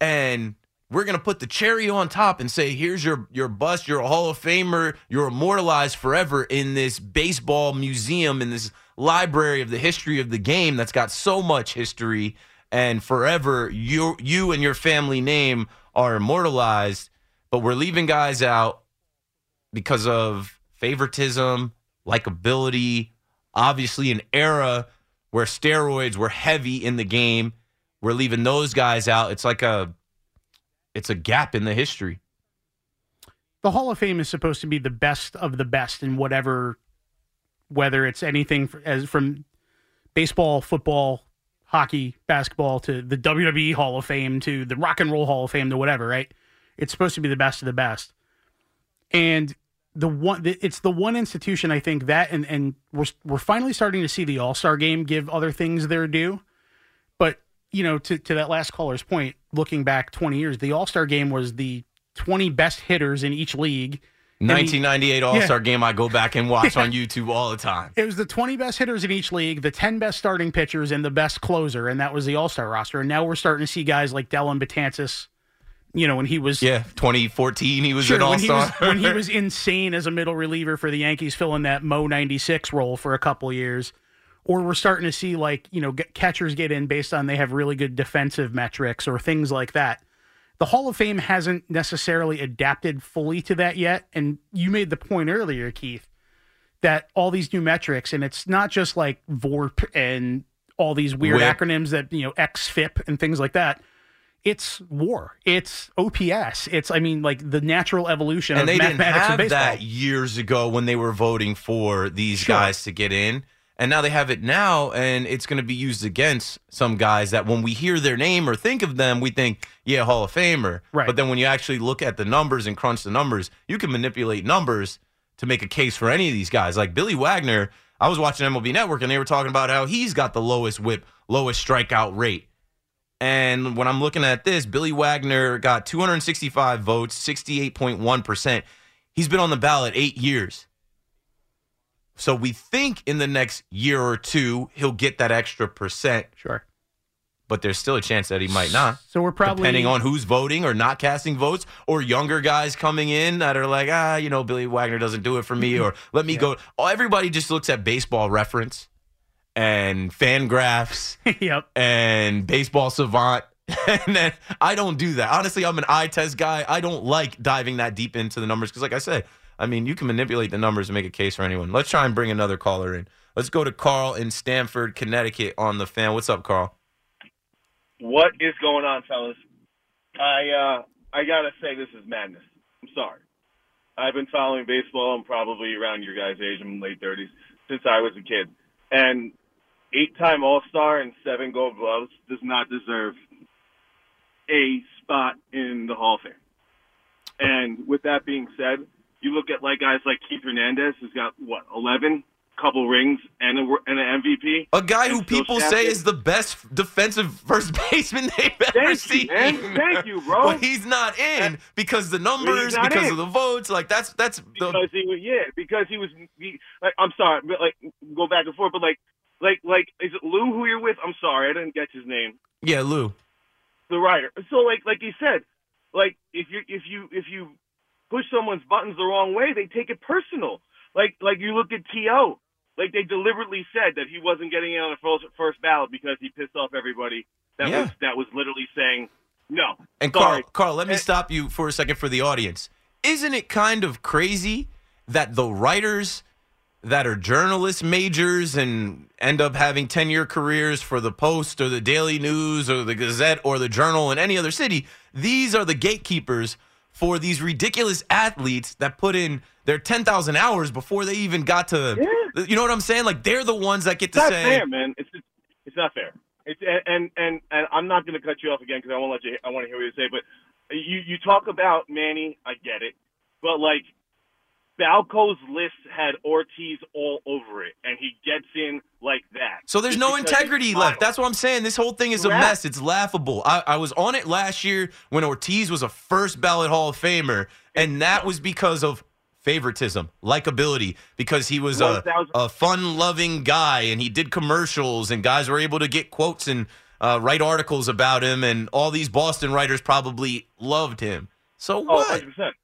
[0.00, 0.54] and
[0.90, 4.06] we're gonna put the cherry on top and say, here's your your bust, you're a
[4.06, 9.78] Hall of Famer, you're immortalized forever in this baseball museum, in this library of the
[9.78, 12.36] history of the game that's got so much history,
[12.70, 17.10] and forever you you and your family name are immortalized.
[17.50, 18.82] But we're leaving guys out
[19.72, 21.72] because of favoritism,
[22.06, 23.10] likability,
[23.54, 24.86] obviously an era
[25.30, 27.52] where steroids were heavy in the game.
[28.00, 29.32] We're leaving those guys out.
[29.32, 29.94] It's like a
[30.94, 32.20] it's a gap in the history.
[33.62, 36.78] The Hall of Fame is supposed to be the best of the best in whatever
[37.72, 39.44] whether it's anything for, as from
[40.14, 41.24] baseball, football,
[41.64, 45.50] hockey, basketball to the WWE Hall of Fame to the Rock and Roll Hall of
[45.50, 46.32] Fame to whatever, right?
[46.76, 48.12] It's supposed to be the best of the best.
[49.10, 49.54] And
[49.94, 54.00] the one it's the one institution I think that and and we're we're finally starting
[54.02, 56.40] to see the All-Star game give other things their due.
[57.18, 61.06] But, you know, to to that last caller's point, looking back 20 years, the All-Star
[61.06, 64.00] game was the 20 best hitters in each league.
[64.42, 65.62] And the- 1998 All Star Yeah.
[65.62, 66.82] game I go back and watch Yeah.
[66.82, 67.92] on YouTube all the time.
[67.96, 71.04] It was the 20 best hitters in each league, the 10 best starting pitchers, and
[71.04, 73.00] the best closer, and that was the All Star roster.
[73.00, 75.28] And now we're starting to see guys like Dellin Betances.
[75.94, 79.28] You know, when he was Yeah, 2014 he was Sure, an All-Star when he was
[79.28, 83.12] insane as a middle reliever for the Yankees, filling that Mo ninety six role for
[83.12, 83.92] a couple years,
[84.44, 87.36] or we're starting to see like you know get, catchers get in based on they
[87.36, 90.02] have really good defensive metrics or things like that.
[90.62, 94.96] The Hall of Fame hasn't necessarily adapted fully to that yet, and you made the
[94.96, 96.06] point earlier, Keith,
[96.82, 100.44] that all these new metrics, and it's not just like VORP and
[100.76, 101.58] all these weird Whip.
[101.58, 103.82] acronyms that you know XFIP and things like that.
[104.44, 105.32] It's WAR.
[105.44, 106.68] It's OPS.
[106.70, 109.58] It's I mean like the natural evolution and of they didn't mathematics of have baseball.
[109.58, 112.54] that years ago when they were voting for these Sure.
[112.54, 113.42] guys to get in.
[113.78, 117.30] And now they have it now, and it's going to be used against some guys
[117.30, 120.32] that when we hear their name or think of them, we think, yeah, Hall of
[120.32, 120.80] Famer.
[120.92, 121.06] Right.
[121.06, 123.90] But then when you actually look at the numbers and crunch the numbers, you can
[123.90, 124.98] manipulate numbers
[125.38, 126.76] to make a case for any of these guys.
[126.76, 130.12] Like Billy Wagner, I was watching MLB Network, and they were talking about how he's
[130.12, 132.48] got the lowest whip, lowest strikeout rate.
[133.20, 138.62] And when I'm looking at this, Billy Wagner got 265 votes, 68.1%.
[139.14, 140.66] He's been on the ballot eight years.
[142.22, 146.28] So we think in the next year or two, he'll get that extra percent.
[146.36, 146.64] Sure.
[147.48, 149.00] But there's still a chance that he might not.
[149.08, 153.08] So we're probably Depending on who's voting or not casting votes, or younger guys coming
[153.08, 155.94] in that are like, ah, you know, Billy Wagner doesn't do it for me, or
[156.12, 156.54] let me go.
[156.78, 158.86] Oh, everybody just looks at baseball reference
[159.56, 161.70] and FanGraphs yep.
[161.74, 163.42] and baseball savant.
[163.88, 165.32] and then I don't do that.
[165.32, 166.64] Honestly, I'm an eye test guy.
[166.68, 169.24] I don't like diving that deep into the numbers because, like I said,
[169.58, 171.72] I mean, you can manipulate the numbers and make a case for anyone.
[171.72, 173.08] Let's try and bring another caller in.
[173.36, 176.14] Let's go to Carl in Stamford, Connecticut on the fan.
[176.14, 176.76] What's up, Carl?
[178.00, 179.36] What is going on, fellas?
[180.18, 180.82] I uh,
[181.12, 182.42] I gotta say this is madness.
[182.82, 183.20] I'm sorry.
[183.96, 185.14] I've been following baseball.
[185.16, 186.60] I'm probably around your guys' age.
[186.60, 187.28] I'm late thirties
[187.68, 188.48] since I was a kid,
[188.90, 189.32] and
[189.94, 193.14] eight-time All-Star and seven Gold Gloves does not deserve
[194.50, 196.32] a spot in the Hall of Fame.
[197.38, 198.86] And with that being said,
[199.22, 202.24] You look at like guys like Keith Hernandez, who's got what eleven
[202.60, 204.68] couple rings and a, and an MVP.
[204.72, 208.96] A guy who people say is the best defensive first baseman they've ever Thank you,
[208.96, 209.26] seen.
[209.28, 209.76] man.
[209.76, 210.42] Thank you, bro.
[210.52, 213.12] But he's not in because the numbers, because in.
[213.12, 213.70] of the votes.
[213.70, 217.40] Like that's that's the because he was yeah because he was he, like I'm sorry
[217.46, 217.74] but like
[218.14, 218.98] go back and forth but like
[219.40, 222.38] like like is it Lou who you're with I'm sorry I didn't get his name
[222.62, 223.12] yeah, Lou.
[223.90, 225.42] the writer so like like he said
[225.92, 227.50] like if you if you if you
[228.12, 230.60] push someone's buttons the wrong way they take it personal
[230.94, 232.36] like like you look at To
[232.76, 236.16] like they deliberately said that he wasn't getting in on the first first ballot because
[236.20, 237.26] he pissed off everybody
[237.58, 237.80] that Yeah.
[237.82, 239.08] was that was literally saying
[239.48, 240.98] no And sorry Carl, Carl, let me eh.
[241.08, 242.68] stop you for a second for the audience.
[243.02, 244.68] Isn't it kind of crazy
[245.08, 246.22] that the writers
[246.82, 251.68] that are journalist majors and end up having 10 year careers for the Post or
[251.68, 255.64] the Daily News or the Gazette or the Journal in any other city, these are
[255.64, 256.56] the gatekeepers
[256.92, 261.96] for these ridiculous athletes that put in their 10,000 hours before they even got to,
[262.46, 263.04] you know what I'm saying?
[263.04, 264.94] Like they're the ones that get to say It's not say, fair, man.
[264.98, 265.26] It's it's,
[265.66, 266.12] it's not fair.
[266.44, 269.12] It's and and and I'm not going to cut you off again because I won't
[269.12, 269.36] let you.
[269.44, 270.08] I want to hear what you say.
[270.10, 270.22] But
[270.74, 272.38] you you talk about Manny.
[272.44, 272.94] I get it,
[273.40, 273.84] but like
[274.78, 279.60] Balco's list had Ortiz all over it, and he gets in like that.
[279.66, 280.98] So there's Just no integrity left.
[281.00, 281.62] That's what I'm saying.
[281.62, 282.64] This whole thing is a mess.
[282.64, 283.42] It's laughable.
[283.44, 286.96] I, I was on it last year when Ortiz was a first ballot Hall of
[286.96, 289.04] Famer, and that was because of
[289.40, 292.02] favoritism, likability, because he was a,
[292.34, 296.46] a fun loving guy and he did commercials, and guys were able to get quotes
[296.48, 296.66] and
[297.00, 301.28] uh, write articles about him, and all these Boston writers probably loved him.
[301.58, 302.08] So Oh, what?
[302.08, 302.54] 100 percent.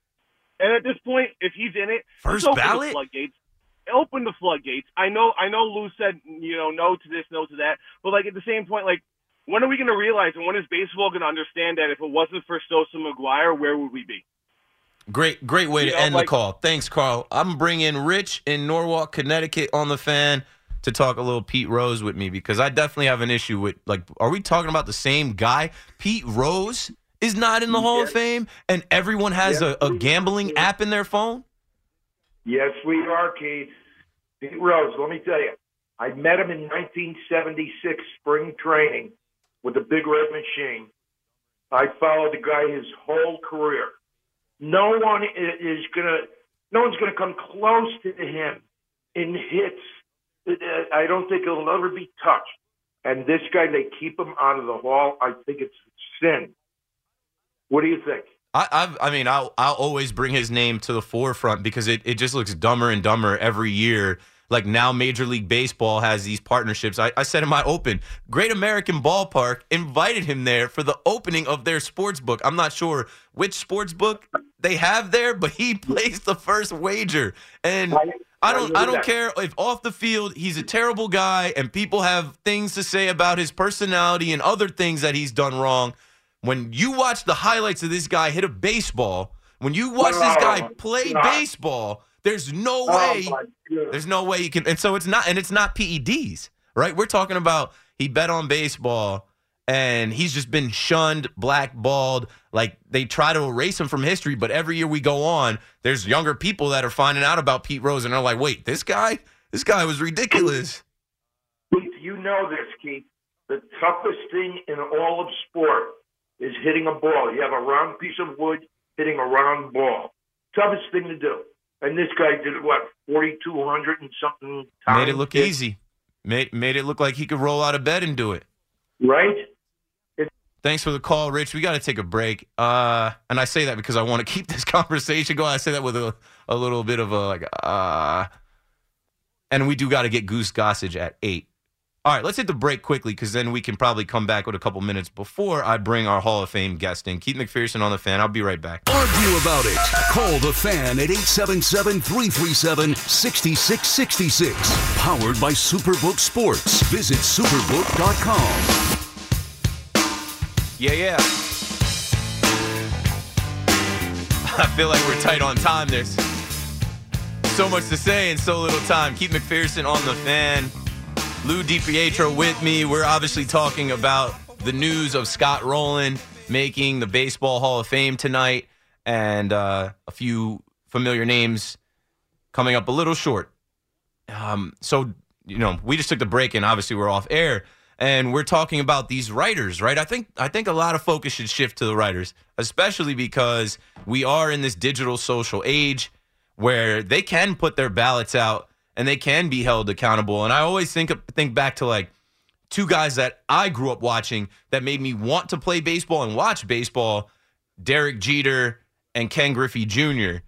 [0.61, 2.89] And at this point, if he's in it, First open ballot?
[2.89, 3.35] the floodgates.
[3.93, 4.87] Open the floodgates.
[4.97, 5.33] I know.
[5.39, 5.65] I know.
[5.65, 7.79] Lou said, you know, no to this, no to that.
[8.03, 9.03] But like at the same point, like
[9.47, 12.01] when are we going to realize, and when is baseball going to understand that if
[12.01, 14.25] it wasn't for Sosa McGwire, where would we be?
[15.11, 16.53] Great, great way You to know, end like- the call.
[16.53, 17.27] Thanks, Carl.
[17.33, 20.45] I'm bringing Rich in Norwalk, Connecticut on the fan
[20.83, 23.77] to talk a little Pete Rose with me because I definitely have an issue with
[23.87, 25.71] like, are we talking about the same guy?
[25.97, 26.91] Pete Rose
[27.21, 30.91] is not in the Hall of Fame, and everyone has a, a gambling app in
[30.91, 31.45] their phone.
[32.45, 33.69] Yes, we are, Keith.
[34.41, 35.53] Pete Rose, let me tell you,
[35.99, 39.13] I met him in 1976 spring training
[39.65, 40.87] with the Big Red Machine.
[41.73, 43.89] I followed the guy his whole career.
[44.61, 46.19] No one is gonna,
[46.73, 48.63] no one's gonna come close to him
[49.15, 49.83] in hits.
[50.93, 52.47] I don't think he'll ever be touched.
[53.05, 55.19] And this guy, they keep him out of the hall.
[55.21, 55.75] I think it's
[56.23, 56.55] sin.
[57.69, 58.25] What do you think?
[58.55, 62.01] I, I've, I mean, I'll, I'll always bring his name to the forefront because it,
[62.05, 64.19] it just looks dumber and dumber every year.
[64.51, 66.99] Like now, Major League Baseball has these partnerships.
[66.99, 68.01] I, I said in my open,
[68.31, 72.41] Great American Ballpark invited him there for the opening of their sports book.
[72.43, 74.27] I'm not sure which sports book
[74.59, 77.35] they have there, but he placed the first wager.
[77.63, 77.95] And
[78.41, 82.01] I don't, I don't care if off the field he's a terrible guy and people
[82.01, 85.93] have things to say about his personality and other things that he's done wrong.
[86.43, 90.37] When you watch the highlights of this guy hit a baseball, when you watch this
[90.37, 93.29] guy play baseball, there's no Oh, way,
[93.91, 94.67] there's no way you can.
[94.67, 96.95] And so it's not, and it's not PEDs, right?
[96.97, 99.29] We're talking about he bet on baseball
[99.67, 102.29] and he's just been shunned, blackballed.
[102.53, 106.07] Like they try to erase him from history, but every year we go on, there's
[106.07, 109.19] younger people that are finding out about Pete Rose and they're like, wait, this guy,
[109.51, 110.85] this guy was ridiculous.
[111.75, 113.05] Keith, you know this, Keith.
[113.49, 115.83] The toughest thing in all of sport
[116.41, 117.33] is hitting a ball.
[117.35, 118.67] You have a round piece of wood
[118.97, 120.15] hitting a round ball.
[120.55, 121.43] Toughest thing to do.
[121.81, 125.07] And this guy did it, what, 4,200 and something times?
[125.07, 125.79] Made it look easy.
[126.25, 128.45] Made made it look like he could roll out of bed and do it.
[129.01, 129.47] Right?
[130.61, 131.55] Thanks for the call, Rich.
[131.55, 132.49] We got to take a break.
[132.59, 135.51] Uh, and I say that because I want to keep this conversation going.
[135.51, 136.15] I say that with a,
[136.49, 138.27] a little bit of a like, uh,
[139.51, 141.49] and we do got to get Goose Gossage at eight.
[142.09, 144.55] All right, let's hit the break quickly because then we can probably come back with
[144.55, 147.21] a couple minutes before I bring our Hall of Fame guest in.
[147.21, 148.19] Keith McPherson on the fan.
[148.19, 148.81] I'll be right back.
[148.89, 149.77] Argue about it.
[150.11, 154.57] Call the fan at 877 337 6666.
[154.97, 156.81] Powered by Superbook Sports.
[156.85, 158.41] Visit superbook.com.
[160.79, 161.17] Yeah, yeah.
[164.57, 165.89] I feel like we're tight on time.
[165.89, 166.17] There's
[167.49, 169.15] so much to say in so little time.
[169.15, 170.71] Keith McPherson on the fan.
[171.49, 172.85] Lou DiPietro with me.
[172.85, 176.19] We're obviously talking about the news of Scott Rolen
[176.51, 178.67] making the Baseball Hall of Fame tonight
[179.07, 181.79] and uh, a few familiar names
[182.53, 183.51] coming up a little short.
[184.29, 185.15] Um, so,
[185.47, 187.65] you know, we just took the break and obviously we're off air
[187.99, 189.97] and we're talking about these writers, right?
[189.97, 193.79] I think I think a lot of focus should shift to the writers, especially because
[194.05, 196.13] we are in this digital social age
[196.57, 198.68] where they can put their ballots out
[198.99, 200.45] and they can be held accountable.
[200.45, 202.11] And I always think think back to like
[202.69, 206.35] two guys that I grew up watching that made me want to play baseball and
[206.37, 207.31] watch baseball,
[207.83, 208.81] Derek Jeter
[209.15, 210.43] and Ken Griffey Jr.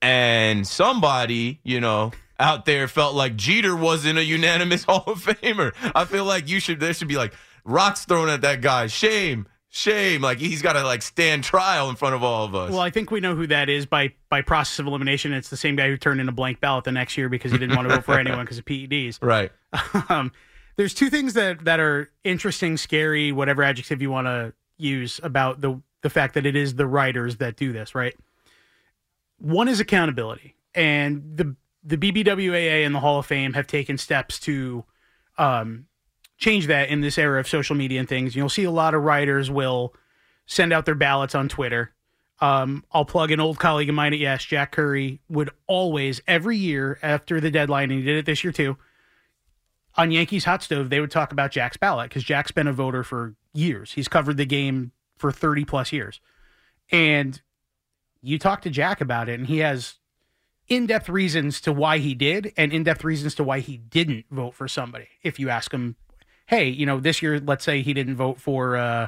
[0.00, 5.74] And somebody, you know, out there felt like Jeter wasn't a unanimous Hall of Famer.
[5.94, 8.86] I feel like you should there should be like rocks thrown at that guy.
[8.86, 9.48] Shame.
[9.74, 10.20] Shame.
[10.20, 12.70] Like he's got to like stand trial in front of all of us.
[12.70, 15.32] Well, I think we know who that is by by process of elimination.
[15.32, 17.58] It's the same guy who turned in a blank ballot the next year because he
[17.58, 19.18] didn't want to vote for anyone because of PEDs.
[19.22, 19.50] Right.
[20.10, 20.30] Um,
[20.76, 25.62] there's two things that that are interesting, scary, whatever adjective you want to use about
[25.62, 28.14] the the fact that it is the writers that do this, right?
[29.38, 34.38] One is accountability, and the the BBWAA and the Hall of Fame have taken steps
[34.40, 34.84] to
[35.38, 35.86] um,
[36.42, 38.34] change that in this era of social media and things.
[38.34, 39.94] You'll see a lot of writers will
[40.44, 41.92] send out their ballots on Twitter.
[42.40, 46.56] Um, I'll plug an old colleague of mine at Yes, Jack Curry, would always, every
[46.56, 48.76] year after the deadline, and he did it this year too,
[49.94, 53.04] on Yankees Hot Stove, they would talk about Jack's ballot because Jack's been a voter
[53.04, 53.92] for years.
[53.92, 56.20] He's covered the game for 30 plus years.
[56.90, 57.40] And
[58.20, 59.98] you talk to Jack about it, and he has
[60.66, 64.24] in depth reasons to why he did and in depth reasons to why he didn't
[64.30, 65.08] vote for somebody.
[65.22, 65.94] If you ask him,
[66.52, 69.06] hey, you know, this year, let's say he didn't vote for, uh,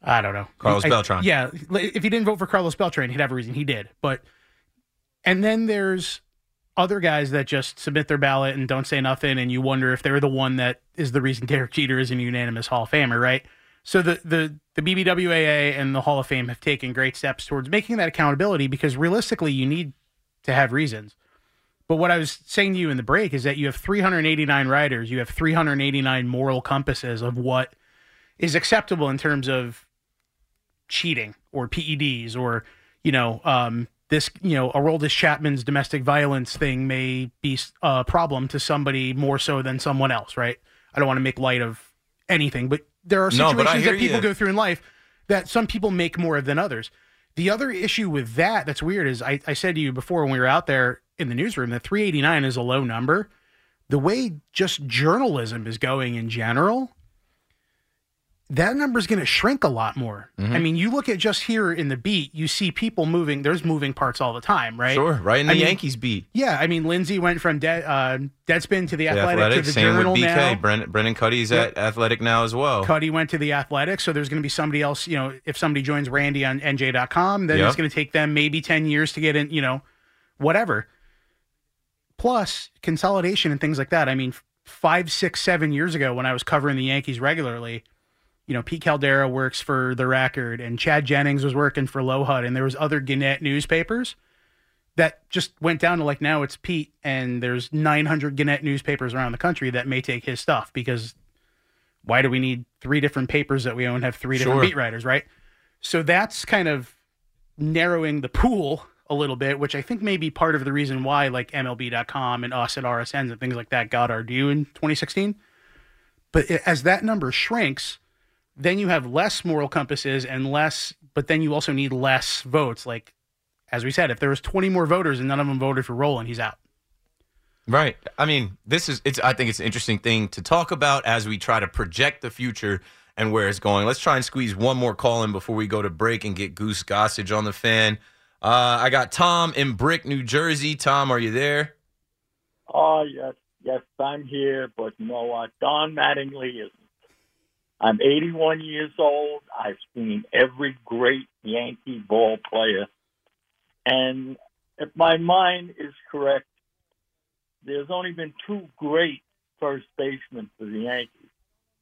[0.00, 1.24] I don't know, Carlos I- Beltran.
[1.24, 3.52] Yeah, if he didn't vote for Carlos Beltran, he'd have a reason.
[3.54, 4.20] He did, but
[5.24, 6.20] and then there's
[6.76, 10.02] other guys that just submit their ballot and don't say nothing, and you wonder if
[10.02, 13.20] they're the one that is the reason Derek Jeter is a unanimous Hall of Famer,
[13.20, 13.44] right?
[13.82, 17.68] So the the the BBWAA and the Hall of Fame have taken great steps towards
[17.68, 19.94] making that accountability because realistically, you need
[20.44, 21.16] to have reasons.
[21.88, 24.68] But what I was saying to you in the break is that you have 389
[24.68, 27.74] writers, you have 389 moral compasses of what
[28.38, 29.86] is acceptable in terms of
[30.88, 32.64] cheating or PEDs or
[33.02, 38.48] you know um, this you know Aroldis Chapman's domestic violence thing may be a problem
[38.48, 40.56] to somebody more so than someone else, right?
[40.94, 41.92] I don't want to make light of
[42.28, 44.22] anything, but there are No, situations hear that people you.
[44.22, 44.82] go through in life
[45.26, 46.90] that some people make more of than others.
[47.36, 50.32] The other issue with that that's weird is I, I said to you before when
[50.32, 53.28] we were out there in the newsroom that 389 is a low number.
[53.88, 56.90] The way just journalism is going in general,
[58.50, 60.30] that number is going to shrink a lot more.
[60.38, 60.50] Mhm.
[60.54, 63.40] I mean, you look at just here in the beat, you see people moving.
[63.42, 64.94] There's moving parts all the time, right?
[64.94, 66.26] Sure, right in the I mean, Yankees beat.
[66.34, 69.62] Yeah, I mean, Lindsay went from dead, uh, Deadspin to the The Athletic, Athletic, to
[69.66, 70.20] the same with Journal BK.
[70.52, 70.54] now.
[70.56, 71.68] Brendan, Brendan Kuty's Yep.
[71.72, 72.84] at Athletic now as well.
[72.84, 75.06] Cuddy went to the Athletic, so there's going to be somebody else.
[75.08, 77.66] You know, if somebody joins Randy on NJ.com, then Yep.
[77.66, 79.50] it's going to take them maybe ten years to get in.
[79.50, 79.82] You know,
[80.36, 80.86] whatever.
[82.18, 84.08] Plus consolidation and things like that.
[84.08, 84.32] I mean,
[84.64, 87.84] five, six, seven years ago when I was covering the Yankees regularly,
[88.46, 92.46] you know, Pete Caldera works for the Record, and Chad Jennings was working for LoHud,
[92.46, 94.16] and there was other Gannett newspapers
[94.96, 99.32] that just went down to like now it's Pete, and there's 900 Gannett newspapers around
[99.32, 101.14] the country that may take his stuff because
[102.04, 104.62] why do we need three different papers that we own have three different Sure.
[104.68, 105.24] beat writers, right?
[105.80, 106.94] So that's kind of
[107.56, 111.04] narrowing the pool a little bit, which I think may be part of the reason
[111.04, 114.64] why like MLB.com and us at RSNs and things like that got our due in
[114.66, 115.34] 2016.
[116.32, 117.98] But as that number shrinks,
[118.56, 122.86] then you have less moral compasses and less, but then you also need less votes.
[122.86, 123.14] Like,
[123.70, 125.94] as we said, if there was 20 more voters and none of them voted for
[125.94, 126.56] Rolen, he's out.
[127.66, 127.96] Right.
[128.18, 131.26] I mean, this is it's I think it's an interesting thing to talk about as
[131.26, 132.82] we try to project the future
[133.16, 133.86] and where it's going.
[133.86, 136.54] Let's try and squeeze one more call in before we go to break and get
[136.54, 137.98] Goose Gossage on the fan.
[138.44, 140.74] Uh, I got Tom in Brick, New Jersey.
[140.74, 141.76] Tom, are you there?
[142.68, 143.32] Oh, yes,
[143.62, 145.50] yes, I'm here, but what?
[145.62, 146.72] Don Mattingly isn't.
[147.80, 149.40] I'm 81 years old.
[149.58, 152.84] I've seen every great Yankee ball player.
[153.86, 154.36] And
[154.76, 156.44] if my mind is correct,
[157.64, 159.22] there's only been two great
[159.58, 161.30] first basemen for the Yankees.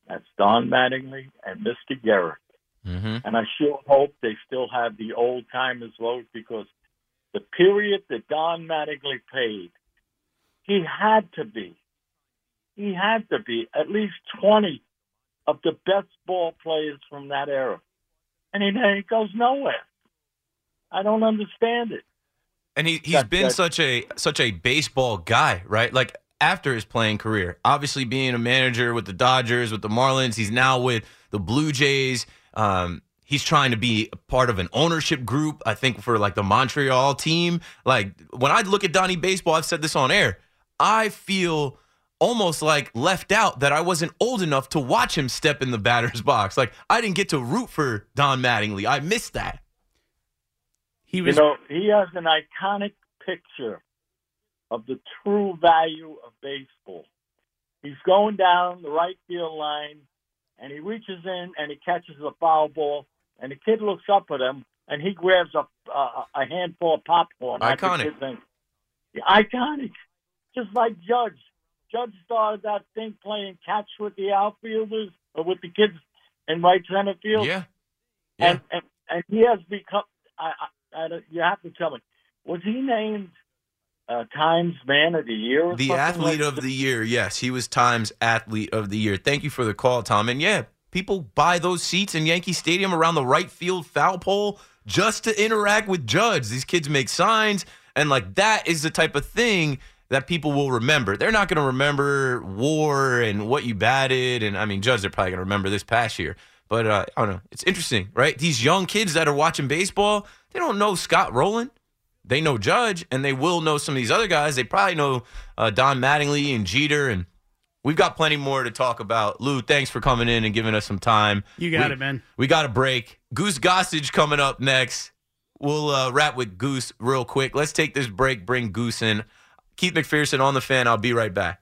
[0.07, 2.01] That's Don Mattingly and Mr.
[2.01, 2.37] Gehrig.
[2.87, 3.19] Mm-hmm.
[3.25, 6.67] And I sure hope they still have the old timers vote because
[7.33, 9.71] the period that Don Mattingly paid,
[10.65, 11.77] he had to be,
[12.75, 14.83] he had to be at least 20
[15.47, 17.81] of the best ball players from that era.
[18.53, 19.75] And he, he goes nowhere.
[20.91, 22.03] I don't understand it.
[22.77, 25.93] And he he's That- been that- such a such a baseball guy, right?
[25.93, 30.35] Like after his playing career, obviously being a manager with the Dodgers, with the Marlins,
[30.37, 32.27] he's now with the Blue Jays.
[32.55, 35.63] Um, he's trying to be a part of an ownership group.
[35.67, 37.61] I think for like the Montreal team.
[37.85, 40.39] Like when I look at Donnie baseball, I've said this on air.
[40.79, 41.79] I feel
[42.19, 45.79] almost like left out that I wasn't old enough to watch him step in the
[45.79, 46.57] batter's box.
[46.57, 48.87] Like I didn't get to root for Don Mattingly.
[48.87, 49.61] I missed that.
[51.05, 52.93] He was, You know, he has an iconic
[53.25, 53.83] picture
[54.71, 57.05] of the true value of baseball.
[57.83, 59.99] He's going down the right field line,
[60.63, 63.07] and he reaches in and he catches the foul ball,
[63.41, 67.05] and the kid looks up at him, and he grabs a a, a handful of
[67.05, 67.61] popcorn.
[67.61, 68.39] Iconic.
[69.13, 69.91] Yeah, iconic,
[70.55, 71.39] just like Judge.
[71.91, 75.93] Judge started that thing playing catch with the outfielders or with the kids
[76.49, 77.47] in right center field.
[77.47, 77.65] Yeah.
[78.39, 80.05] And, and and he has become.
[80.39, 80.53] I,
[80.95, 81.99] I, I you have to tell me,
[82.47, 83.29] was he named
[84.13, 85.75] uh, Times Man of the Year?
[85.75, 87.03] The athlete like of the year.
[87.03, 89.17] Yes, he was Times athlete of the year.
[89.17, 90.29] Thank you for the call, Tom.
[90.29, 94.61] And yeah, people buy those seats in Yankee Stadium around the right field foul pole
[94.87, 96.49] just to interact with Judge.
[96.49, 97.65] These kids make signs,
[97.97, 101.17] and like that is the type of thing that people will remember.
[101.17, 105.11] They're not going to remember war and what you batted, and I mean, Judge, they're
[105.11, 106.37] probably going to remember this past year.
[106.69, 107.41] But uh, I don't know.
[107.51, 108.37] It's interesting, right?
[108.37, 111.71] These young kids that are watching baseball, they don't know Scott Rolen
[112.25, 114.57] they know Judge and they will know some of these other guys.
[114.57, 115.23] They probably know
[115.59, 117.27] uh, Don Mattingly and Jeter, and
[117.85, 119.41] we've got plenty more to talk about.
[119.41, 121.45] Lou, thanks for coming in and giving us some time.
[121.59, 122.23] You got We- it, man.
[122.37, 123.21] We got a break.
[123.35, 125.11] Goose Gossage coming up next.
[125.59, 127.55] We'll uh, wrap with Goose real quick.
[127.55, 129.25] Let's take this break, bring Goose in.
[129.77, 130.87] Keith McPherson on the fan.
[130.89, 131.62] I'll be right back.